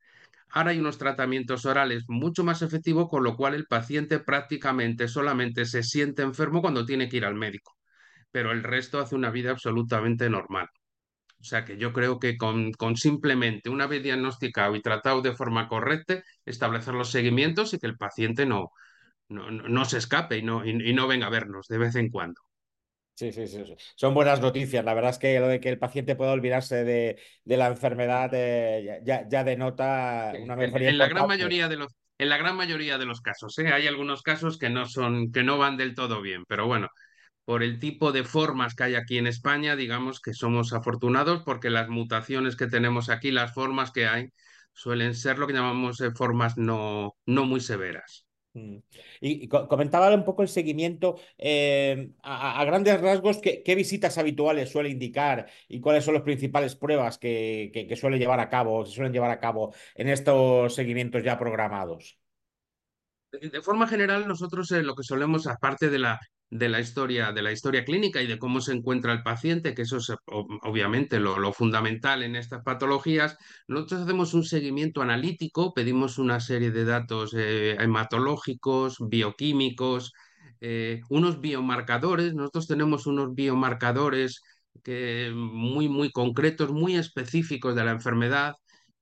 Ahora 0.53 0.71
hay 0.71 0.79
unos 0.79 0.97
tratamientos 0.99 1.65
orales 1.65 2.05
mucho 2.07 2.43
más 2.43 2.61
efectivos, 2.61 3.09
con 3.09 3.23
lo 3.23 3.35
cual 3.35 3.55
el 3.55 3.65
paciente 3.65 4.19
prácticamente 4.19 5.07
solamente 5.07 5.65
se 5.65 5.83
siente 5.83 6.21
enfermo 6.21 6.61
cuando 6.61 6.85
tiene 6.85 7.09
que 7.09 7.17
ir 7.17 7.25
al 7.25 7.35
médico, 7.35 7.73
pero 8.31 8.51
el 8.51 8.63
resto 8.63 8.99
hace 8.99 9.15
una 9.15 9.31
vida 9.31 9.51
absolutamente 9.51 10.29
normal. 10.29 10.67
O 11.41 11.43
sea 11.45 11.65
que 11.65 11.77
yo 11.77 11.93
creo 11.93 12.19
que 12.19 12.37
con, 12.37 12.73
simplemente 12.97 13.69
una 13.69 13.87
vez 13.87 14.03
diagnosticado 14.03 14.75
y 14.75 14.81
tratado 14.81 15.21
de 15.21 15.35
forma 15.35 15.67
correcta, 15.67 16.23
establecer 16.45 16.93
los 16.95 17.11
seguimientos 17.11 17.73
y 17.73 17.79
que 17.79 17.87
el 17.87 17.97
paciente 17.97 18.45
no, 18.45 18.71
no, 19.29 19.51
no 19.51 19.85
se 19.85 19.99
escape 19.99 20.37
y 20.39 20.43
no, 20.43 20.65
y 20.65 20.93
no 20.93 21.07
venga 21.07 21.27
a 21.27 21.31
vernos 21.31 21.67
de 21.69 21.79
vez 21.79 21.95
en 21.95 22.11
cuando. 22.11 22.42
Sí, 23.15 23.31
sí, 23.31 23.47
sí, 23.47 23.63
sí, 23.65 23.75
Son 23.95 24.13
buenas 24.13 24.41
noticias. 24.41 24.83
La 24.83 24.93
verdad 24.95 25.11
es 25.11 25.19
que 25.19 25.39
lo 25.39 25.47
de 25.47 25.59
que 25.59 25.69
el 25.69 25.77
paciente 25.77 26.15
pueda 26.15 26.31
olvidarse 26.31 26.83
de, 26.83 27.19
de 27.43 27.57
la 27.57 27.67
enfermedad 27.67 28.31
eh, 28.33 29.01
ya, 29.05 29.27
ya, 29.29 29.43
denota 29.43 30.33
una 30.41 30.55
mejoría. 30.55 30.89
En, 30.89 30.93
en 30.95 30.97
la 30.99 31.07
gran 31.07 31.27
mayoría 31.27 31.67
de 31.67 31.77
los, 31.77 31.95
en 32.17 32.29
la 32.29 32.37
gran 32.37 32.55
mayoría 32.55 32.97
de 32.97 33.05
los 33.05 33.21
casos, 33.21 33.57
¿eh? 33.59 33.67
hay 33.71 33.85
algunos 33.87 34.23
casos 34.23 34.57
que 34.57 34.69
no 34.69 34.87
son, 34.87 35.31
que 35.31 35.43
no 35.43 35.59
van 35.59 35.77
del 35.77 35.93
todo 35.93 36.21
bien, 36.21 36.43
pero 36.47 36.65
bueno, 36.65 36.87
por 37.45 37.63
el 37.63 37.79
tipo 37.79 38.11
de 38.11 38.23
formas 38.23 38.75
que 38.75 38.83
hay 38.85 38.95
aquí 38.95 39.17
en 39.17 39.27
España, 39.27 39.75
digamos 39.75 40.19
que 40.19 40.33
somos 40.33 40.73
afortunados 40.73 41.43
porque 41.43 41.69
las 41.69 41.89
mutaciones 41.89 42.55
que 42.55 42.67
tenemos 42.67 43.09
aquí, 43.09 43.31
las 43.31 43.53
formas 43.53 43.91
que 43.91 44.07
hay, 44.07 44.29
suelen 44.73 45.13
ser 45.15 45.37
lo 45.39 45.47
que 45.47 45.53
llamamos 45.53 46.01
eh, 46.01 46.11
formas 46.11 46.57
no, 46.57 47.15
no 47.25 47.45
muy 47.45 47.59
severas. 47.59 48.22
Mm. 48.53 48.77
Y, 49.19 49.47
comentaba 49.47 50.13
un 50.13 50.23
poco 50.23 50.43
el 50.43 50.47
seguimiento 50.47 51.19
eh, 51.37 52.11
a, 52.21 52.63
grandes 52.65 53.01
rasgos, 53.01 53.39
¿qué, 53.39 53.63
¿qué, 53.63 53.73
visitas 53.73 54.17
habituales 54.17 54.69
suele 54.71 54.89
indicar 54.89 55.47
y 55.67 55.79
cuáles 55.79 56.05
son 56.05 56.13
las 56.13 56.23
principales 56.23 56.75
pruebas 56.75 57.17
que, 57.17 57.71
que, 57.73 57.87
que 57.87 57.95
suele 57.95 58.19
llevar 58.19 58.39
a 58.39 58.49
cabo, 58.49 58.85
se 58.85 58.93
suelen 58.93 59.13
llevar 59.13 59.31
a 59.31 59.39
cabo 59.39 59.73
en 59.95 60.07
estos 60.09 60.75
seguimientos 60.75 61.23
ya 61.23 61.39
programados? 61.39 62.19
De 63.31 63.61
forma 63.63 63.87
general, 63.87 64.27
nosotros 64.27 64.71
eh, 64.71 64.83
lo 64.83 64.95
que 64.95 65.01
solemos, 65.01 65.47
aparte 65.47 65.89
de 65.89 65.97
la, 65.97 66.19
de 66.53 66.69
la 66.69 66.79
historia, 66.79 67.31
de 67.31 67.41
la 67.41 67.51
historia 67.51 67.83
clínica 67.83 68.21
y 68.21 68.27
de 68.27 68.37
cómo 68.37 68.61
se 68.61 68.73
encuentra 68.73 69.11
el 69.11 69.23
paciente, 69.23 69.73
que 69.73 69.81
eso 69.81 69.97
es 69.97 70.11
obviamente 70.27 71.19
lo, 71.19 71.51
fundamental 71.51 72.21
en 72.21 72.35
estas 72.35 72.63
patologías, 72.63 73.37
nosotros 73.67 74.01
hacemos 74.01 74.33
un 74.35 74.43
seguimiento 74.43 75.01
analítico, 75.01 75.73
pedimos 75.73 76.19
una 76.19 76.39
serie 76.39 76.69
de 76.71 76.85
datos 76.85 77.33
eh, 77.35 77.75
hematológicos, 77.79 78.97
bioquímicos, 78.99 80.13
eh, 80.61 81.01
unos 81.09 81.41
biomarcadores, 81.41 82.35
nosotros 82.35 82.67
tenemos 82.67 83.07
unos 83.07 83.33
biomarcadores 83.33 84.41
que, 84.83 85.31
muy, 85.35 85.89
muy 85.89 86.11
concretos, 86.11 86.71
muy 86.71 86.95
específicos 86.95 87.75
de 87.75 87.83
la 87.83 87.91
enfermedad, 87.91 88.53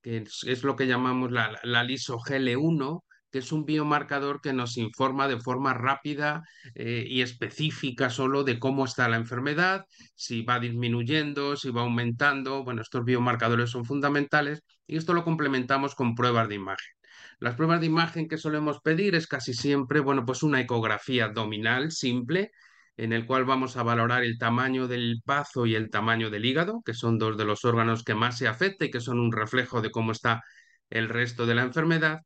que 0.02 0.18
es, 0.18 0.44
es 0.48 0.64
lo 0.64 0.76
que 0.78 0.88
llamamos 0.88 1.32
la, 1.32 1.60
la 1.64 1.84
lisogl1, 1.84 3.02
que 3.32 3.40
es 3.40 3.52
un 3.52 3.66
biomarcador 3.66 4.42
que 4.42 4.54
nos 4.54 4.78
informa 4.78 5.28
de 5.28 5.40
forma 5.40 5.74
rápida 5.74 6.44
eh, 6.76 7.06
y 7.08 7.22
específica 7.22 8.10
solo 8.10 8.44
de 8.44 8.60
cómo 8.60 8.86
está 8.86 9.08
la 9.10 9.18
enfermedad, 9.18 9.86
si 10.16 10.44
va 10.44 10.60
disminuyendo, 10.60 11.56
si 11.56 11.72
va 11.72 11.82
aumentando. 11.82 12.64
Bueno, 12.64 12.82
estos 12.82 13.04
biomarcadores 13.06 13.70
son 13.72 13.86
fundamentales 13.86 14.64
y 14.88 14.98
esto 14.98 15.14
lo 15.14 15.24
complementamos 15.24 15.96
con 15.96 16.16
pruebas 16.16 16.50
de 16.50 16.56
imagen. 16.56 16.94
Las 17.40 17.56
pruebas 17.56 17.80
de 17.80 17.88
imagen 17.88 18.28
que 18.28 18.38
solemos 18.38 18.82
pedir 18.82 19.16
es 19.16 19.28
casi 19.28 19.54
siempre, 19.54 20.00
bueno, 20.00 20.26
pues 20.26 20.44
una 20.44 20.62
ecografía 20.62 21.26
abdominal 21.26 21.92
simple, 21.92 22.52
en 22.98 23.14
el 23.14 23.26
cual 23.26 23.46
vamos 23.46 23.78
a 23.78 23.84
valorar 23.84 24.24
el 24.24 24.38
tamaño 24.38 24.88
del 24.88 25.22
bazo 25.26 25.66
y 25.66 25.76
el 25.76 25.90
tamaño 25.90 26.30
del 26.30 26.46
hígado, 26.46 26.82
que 26.86 26.94
son 26.94 27.18
dos 27.18 27.38
de 27.38 27.46
los 27.46 27.66
órganos 27.66 28.04
que 28.04 28.16
más 28.16 28.38
se 28.38 28.48
afecta 28.48 28.86
y 28.86 28.92
que 28.92 29.00
son 29.00 29.20
un 29.20 29.32
reflejo 29.32 29.82
de 29.82 29.92
cómo 29.92 30.12
está 30.12 30.44
el 30.90 31.10
resto 31.10 31.46
de 31.46 31.56
la 31.56 31.64
enfermedad. 31.64 32.20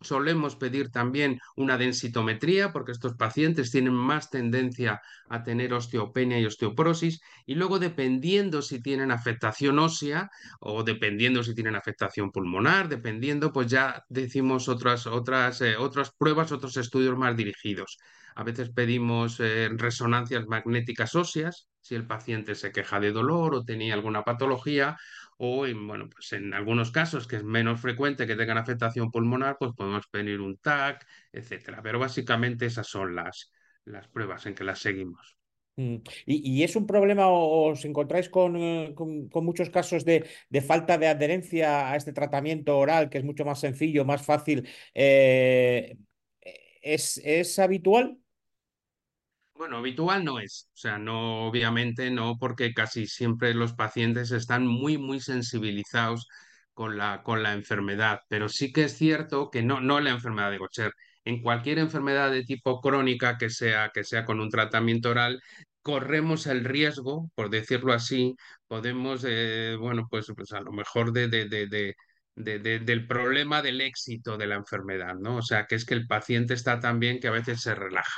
Solemos 0.00 0.56
pedir 0.56 0.90
también 0.90 1.38
una 1.56 1.78
densitometría 1.78 2.72
porque 2.72 2.92
estos 2.92 3.14
pacientes 3.14 3.70
tienen 3.70 3.94
más 3.94 4.30
tendencia 4.30 5.00
a 5.28 5.42
tener 5.42 5.72
osteopenia 5.72 6.38
y 6.38 6.46
osteoporosis 6.46 7.20
y 7.46 7.54
luego 7.54 7.78
dependiendo 7.78 8.60
si 8.60 8.82
tienen 8.82 9.10
afectación 9.10 9.78
ósea 9.78 10.28
o 10.60 10.82
dependiendo 10.82 11.42
si 11.42 11.54
tienen 11.54 11.74
afectación 11.74 12.30
pulmonar, 12.30 12.88
dependiendo 12.88 13.52
pues 13.52 13.68
ya 13.68 14.04
decimos 14.08 14.68
otras, 14.68 15.06
otras, 15.06 15.60
eh, 15.62 15.76
otras 15.76 16.12
pruebas, 16.16 16.52
otros 16.52 16.76
estudios 16.76 17.16
más 17.16 17.36
dirigidos. 17.36 17.96
A 18.36 18.42
veces 18.42 18.70
pedimos 18.70 19.38
eh, 19.40 19.68
resonancias 19.72 20.46
magnéticas 20.46 21.14
óseas 21.14 21.68
si 21.80 21.94
el 21.94 22.06
paciente 22.06 22.54
se 22.54 22.72
queja 22.72 22.98
de 22.98 23.12
dolor 23.12 23.54
o 23.54 23.64
tenía 23.64 23.94
alguna 23.94 24.24
patología 24.24 24.96
o 25.38 25.66
en, 25.66 25.86
bueno, 25.86 26.08
pues 26.10 26.32
en 26.32 26.54
algunos 26.54 26.90
casos 26.90 27.26
que 27.26 27.36
es 27.36 27.44
menos 27.44 27.80
frecuente 27.80 28.26
que 28.26 28.36
tengan 28.36 28.58
afectación 28.58 29.10
pulmonar, 29.10 29.56
pues 29.58 29.72
podemos 29.76 30.06
pedir 30.08 30.40
un 30.40 30.56
TAC, 30.58 31.06
etcétera. 31.32 31.82
Pero 31.82 31.98
básicamente 31.98 32.66
esas 32.66 32.86
son 32.88 33.14
las, 33.14 33.52
las 33.84 34.08
pruebas 34.08 34.46
en 34.46 34.54
que 34.54 34.64
las 34.64 34.78
seguimos. 34.80 35.36
Mm. 35.76 35.96
¿Y, 36.26 36.58
y 36.60 36.62
es 36.62 36.76
un 36.76 36.86
problema 36.86 37.26
o 37.28 37.70
os 37.72 37.84
encontráis 37.84 38.28
con, 38.28 38.56
eh, 38.56 38.92
con- 38.94 39.28
con 39.28 39.44
muchos 39.44 39.70
casos 39.70 40.04
de, 40.04 40.24
de 40.48 40.60
falta 40.62 40.98
de 40.98 41.08
adherencia 41.08 41.90
a 41.90 41.96
este 41.96 42.12
tratamiento 42.12 42.78
oral, 42.78 43.10
que 43.10 43.18
es 43.18 43.24
mucho 43.24 43.44
más 43.44 43.58
sencillo, 43.60 44.04
más 44.04 44.24
fácil? 44.24 44.68
eh, 44.94 45.96
¿es, 46.82 47.18
es 47.24 47.58
habitual? 47.58 48.18
Bueno, 49.54 49.78
habitual 49.78 50.24
no 50.24 50.40
es, 50.40 50.68
o 50.74 50.76
sea, 50.76 50.98
no, 50.98 51.46
obviamente 51.46 52.10
no, 52.10 52.36
porque 52.38 52.74
casi 52.74 53.06
siempre 53.06 53.54
los 53.54 53.72
pacientes 53.72 54.32
están 54.32 54.66
muy, 54.66 54.98
muy 54.98 55.20
sensibilizados 55.20 56.26
con 56.72 56.96
la, 56.98 57.22
con 57.22 57.42
la 57.44 57.52
enfermedad, 57.52 58.20
pero 58.28 58.48
sí 58.48 58.72
que 58.72 58.84
es 58.84 58.96
cierto 58.98 59.50
que 59.50 59.62
no, 59.62 59.80
no 59.80 60.00
la 60.00 60.10
enfermedad 60.10 60.50
de 60.50 60.58
Gaucher, 60.58 60.92
en 61.24 61.40
cualquier 61.40 61.78
enfermedad 61.78 62.30
de 62.32 62.42
tipo 62.44 62.80
crónica 62.80 63.38
que 63.38 63.48
sea, 63.48 63.90
que 63.94 64.02
sea 64.04 64.24
con 64.24 64.40
un 64.40 64.50
tratamiento 64.50 65.10
oral, 65.10 65.40
corremos 65.82 66.46
el 66.48 66.64
riesgo, 66.64 67.30
por 67.36 67.48
decirlo 67.48 67.92
así, 67.92 68.34
podemos, 68.66 69.24
eh, 69.26 69.76
bueno, 69.78 70.06
pues, 70.10 70.26
pues 70.36 70.50
a 70.52 70.60
lo 70.60 70.72
mejor 70.72 71.12
de, 71.12 71.28
de 71.28 71.46
de- 72.36 72.58
de- 72.58 72.80
del 72.80 73.06
problema 73.06 73.62
del 73.62 73.80
éxito 73.80 74.36
de 74.36 74.46
la 74.48 74.56
enfermedad, 74.56 75.14
¿no? 75.14 75.36
O 75.36 75.42
sea, 75.42 75.66
que 75.66 75.76
es 75.76 75.84
que 75.84 75.94
el 75.94 76.06
paciente 76.08 76.54
está 76.54 76.80
tan 76.80 76.98
bien 76.98 77.20
que 77.20 77.28
a 77.28 77.30
veces 77.30 77.60
se 77.62 77.74
relaja. 77.76 78.12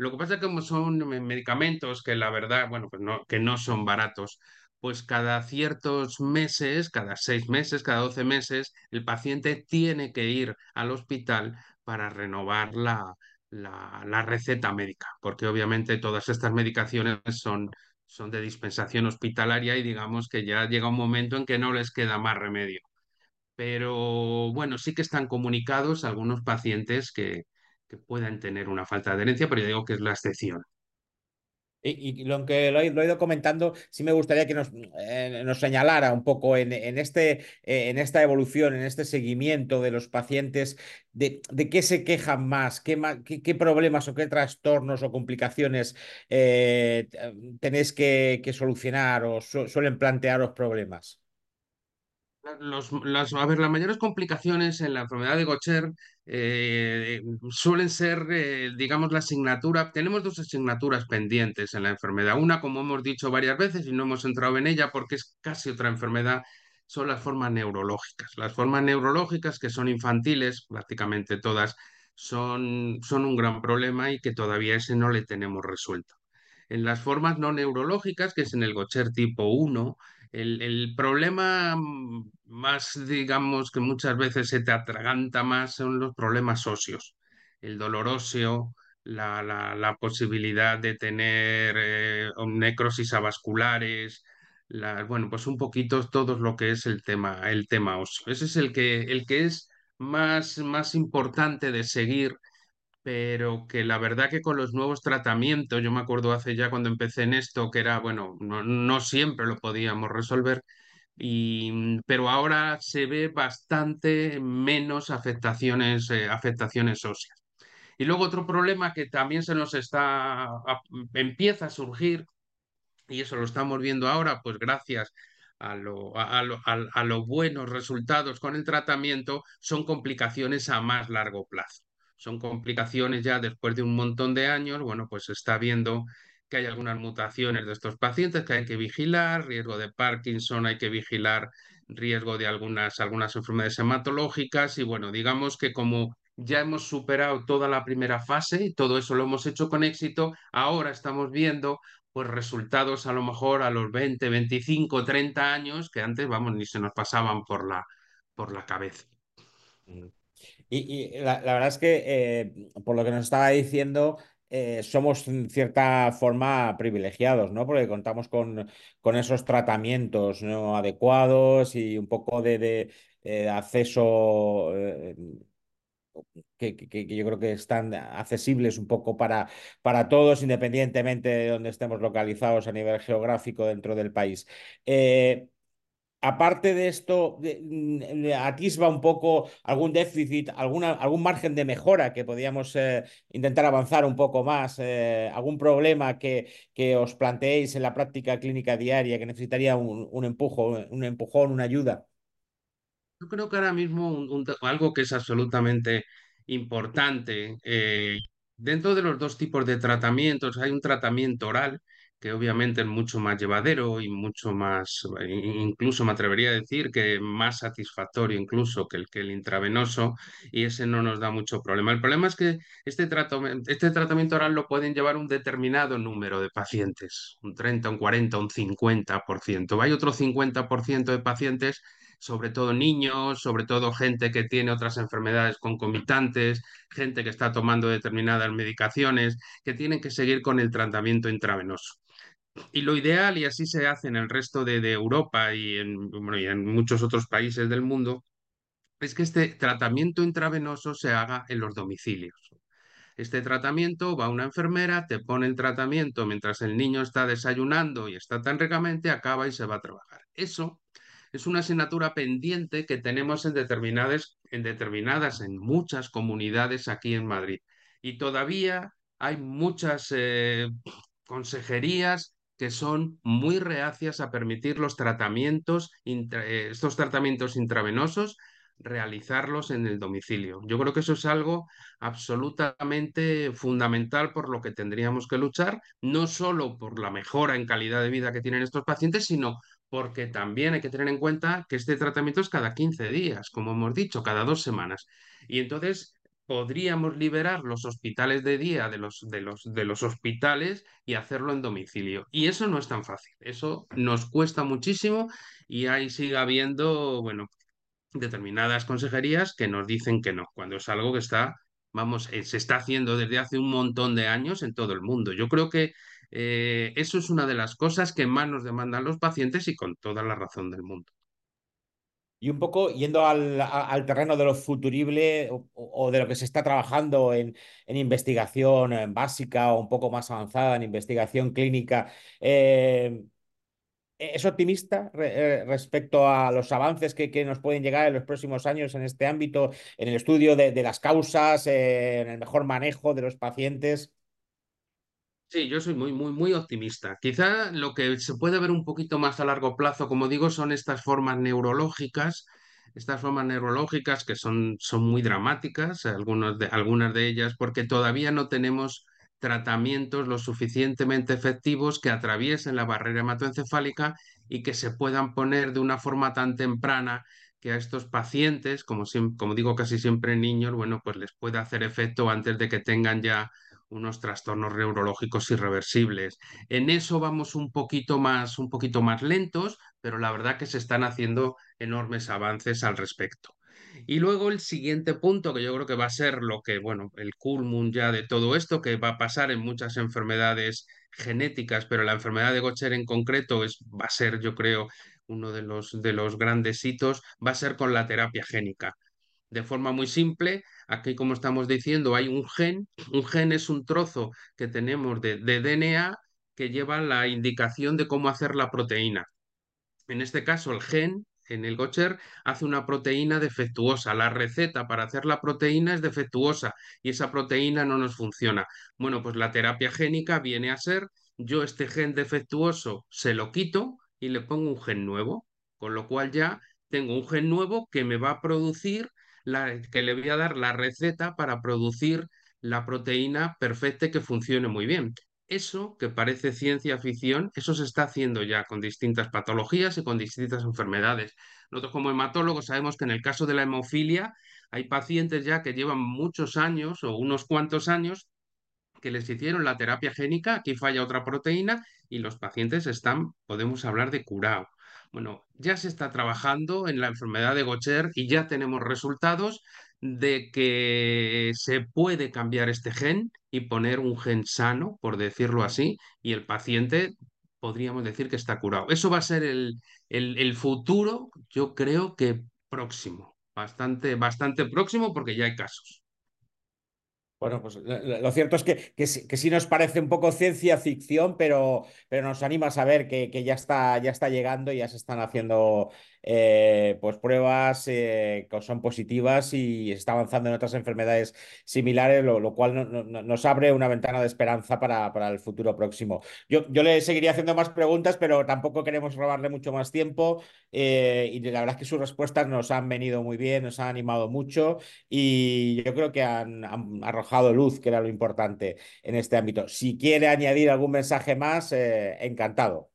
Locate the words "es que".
0.34-0.46, 161.68-162.02, 222.26-222.58, 249.00-249.22, 478.54-478.76, 501.76-501.84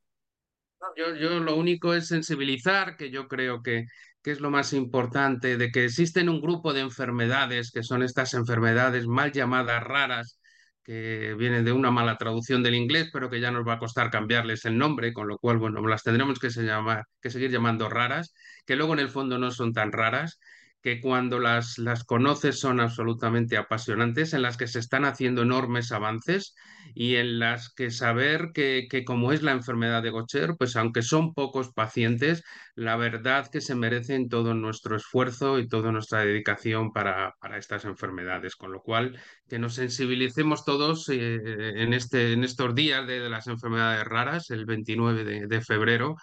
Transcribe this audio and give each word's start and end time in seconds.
Yo, 0.97 1.15
yo 1.15 1.39
lo 1.39 1.55
único 1.55 1.93
es 1.93 2.07
sensibilizar, 2.07 2.95
que 2.95 3.09
yo 3.09 3.27
creo 3.27 3.63
que, 3.63 3.85
que 4.21 4.31
es 4.31 4.39
lo 4.39 4.51
más 4.51 4.73
importante, 4.73 5.57
de 5.57 5.71
que 5.71 5.85
existen 5.85 6.29
un 6.29 6.41
grupo 6.41 6.73
de 6.73 6.81
enfermedades, 6.81 7.71
que 7.71 7.83
son 7.83 8.03
estas 8.03 8.33
enfermedades 8.33 9.07
mal 9.07 9.31
llamadas 9.31 9.83
raras, 9.83 10.39
que 10.85 11.35
vienen 11.37 11.65
de 11.65 11.71
una 11.71 11.89
mala 11.89 12.17
traducción 12.17 12.61
del 12.61 12.75
inglés, 12.75 13.09
pero 13.11 13.29
que 13.29 13.39
ya 13.39 13.49
nos 13.51 13.67
va 13.67 13.73
a 13.73 13.79
costar 13.79 14.11
cambiarles 14.11 14.65
el 14.65 14.77
nombre, 14.77 15.13
con 15.13 15.27
lo 15.27 15.39
cual, 15.39 15.57
bueno, 15.57 15.85
las 15.87 16.03
tendremos 16.03 16.39
que, 16.39 16.51
se 16.51 16.63
llama, 16.63 17.03
que 17.21 17.31
seguir 17.31 17.51
llamando 17.51 17.89
raras, 17.89 18.33
que 18.65 18.75
luego 18.75 18.93
en 18.93 18.99
el 18.99 19.09
fondo 19.09 19.39
no 19.39 19.49
son 19.49 19.73
tan 19.73 19.91
raras, 19.91 20.39
que 20.85 21.01
cuando 21.01 21.39
las, 21.39 21.79
las 21.79 22.03
conoces 22.03 22.59
son 22.59 22.79
absolutamente 22.79 23.57
apasionantes, 23.57 24.33
en 24.33 24.43
las 24.43 24.55
que 24.55 24.67
se 24.67 24.77
están 24.77 25.03
haciendo 25.03 25.41
enormes 25.41 25.91
avances 25.91 26.53
y 26.93 27.15
en 27.15 27.39
las 27.39 27.73
que 27.73 27.89
saber 27.89 28.51
que, 28.53 28.85
que 28.87 29.03
como 29.03 29.31
es 29.31 29.41
la 29.41 29.53
enfermedad 29.53 30.03
de 30.03 30.11
Gaucher, 30.11 30.53
pues 30.59 30.75
aunque 30.75 31.01
son 31.01 31.33
pocos 31.33 31.73
pacientes, 31.73 32.43
la 32.75 32.97
verdad 32.97 33.49
que 33.51 33.61
se 33.61 33.73
merecen 33.73 34.29
todo 34.29 34.53
nuestro 34.53 34.95
esfuerzo 34.95 35.57
y 35.57 35.67
toda 35.67 35.91
nuestra 35.91 36.19
dedicación 36.19 36.93
para, 36.93 37.33
para 37.41 37.57
estas 37.57 37.85
enfermedades, 37.85 38.55
con 38.55 38.71
lo 38.71 38.83
cual 38.83 39.19
que 39.49 39.57
nos 39.57 39.73
sensibilicemos 39.73 40.65
todos 40.65 41.09
eh, 41.09 41.39
en, 41.81 41.95
este, 41.95 42.33
en 42.33 42.43
estos 42.43 42.75
días 42.75 43.07
de, 43.07 43.27
las 43.27 43.47
enfermedades 43.47 44.05
raras, 44.05 44.51
el 44.51 44.67
29 44.67 45.23
de, 45.23 45.47
de 45.47 45.61
febrero, 45.61 46.15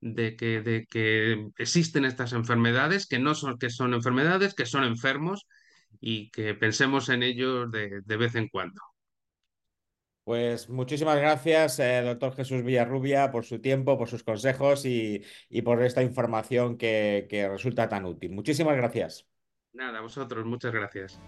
de 0.00 0.36
que, 0.36 0.62
de 0.62 0.86
que 0.86 1.48
existen 1.58 2.04
estas 2.04 2.32
enfermedades, 2.32 3.06
que 3.06 3.18
no 3.18 3.34
son, 3.34 3.58
que 3.58 3.70
son 3.70 3.94
enfermedades, 3.94 4.54
que 4.54 4.66
son 4.66 4.84
enfermos 4.84 5.46
y 6.00 6.30
que 6.30 6.54
pensemos 6.54 7.08
en 7.08 7.22
ellos 7.22 7.70
de, 7.70 8.00
de 8.04 8.16
vez 8.16 8.34
en 8.34 8.48
cuando. 8.48 8.80
Pues 10.24 10.68
muchísimas 10.68 11.18
gracias, 11.18 11.78
eh, 11.80 12.02
doctor 12.02 12.36
Jesús 12.36 12.62
Villarrubia, 12.62 13.32
por 13.32 13.44
su 13.44 13.60
tiempo, 13.60 13.98
por 13.98 14.08
sus 14.08 14.22
consejos 14.22 14.84
y, 14.84 15.24
y 15.48 15.62
por 15.62 15.82
esta 15.82 16.02
información 16.02 16.76
que, 16.76 17.26
que 17.28 17.48
resulta 17.48 17.88
tan 17.88 18.04
útil. 18.04 18.30
Muchísimas 18.30 18.76
gracias. 18.76 19.26
Nada, 19.72 20.00
vosotros, 20.00 20.44
muchas 20.46 20.72
gracias. 20.72 21.20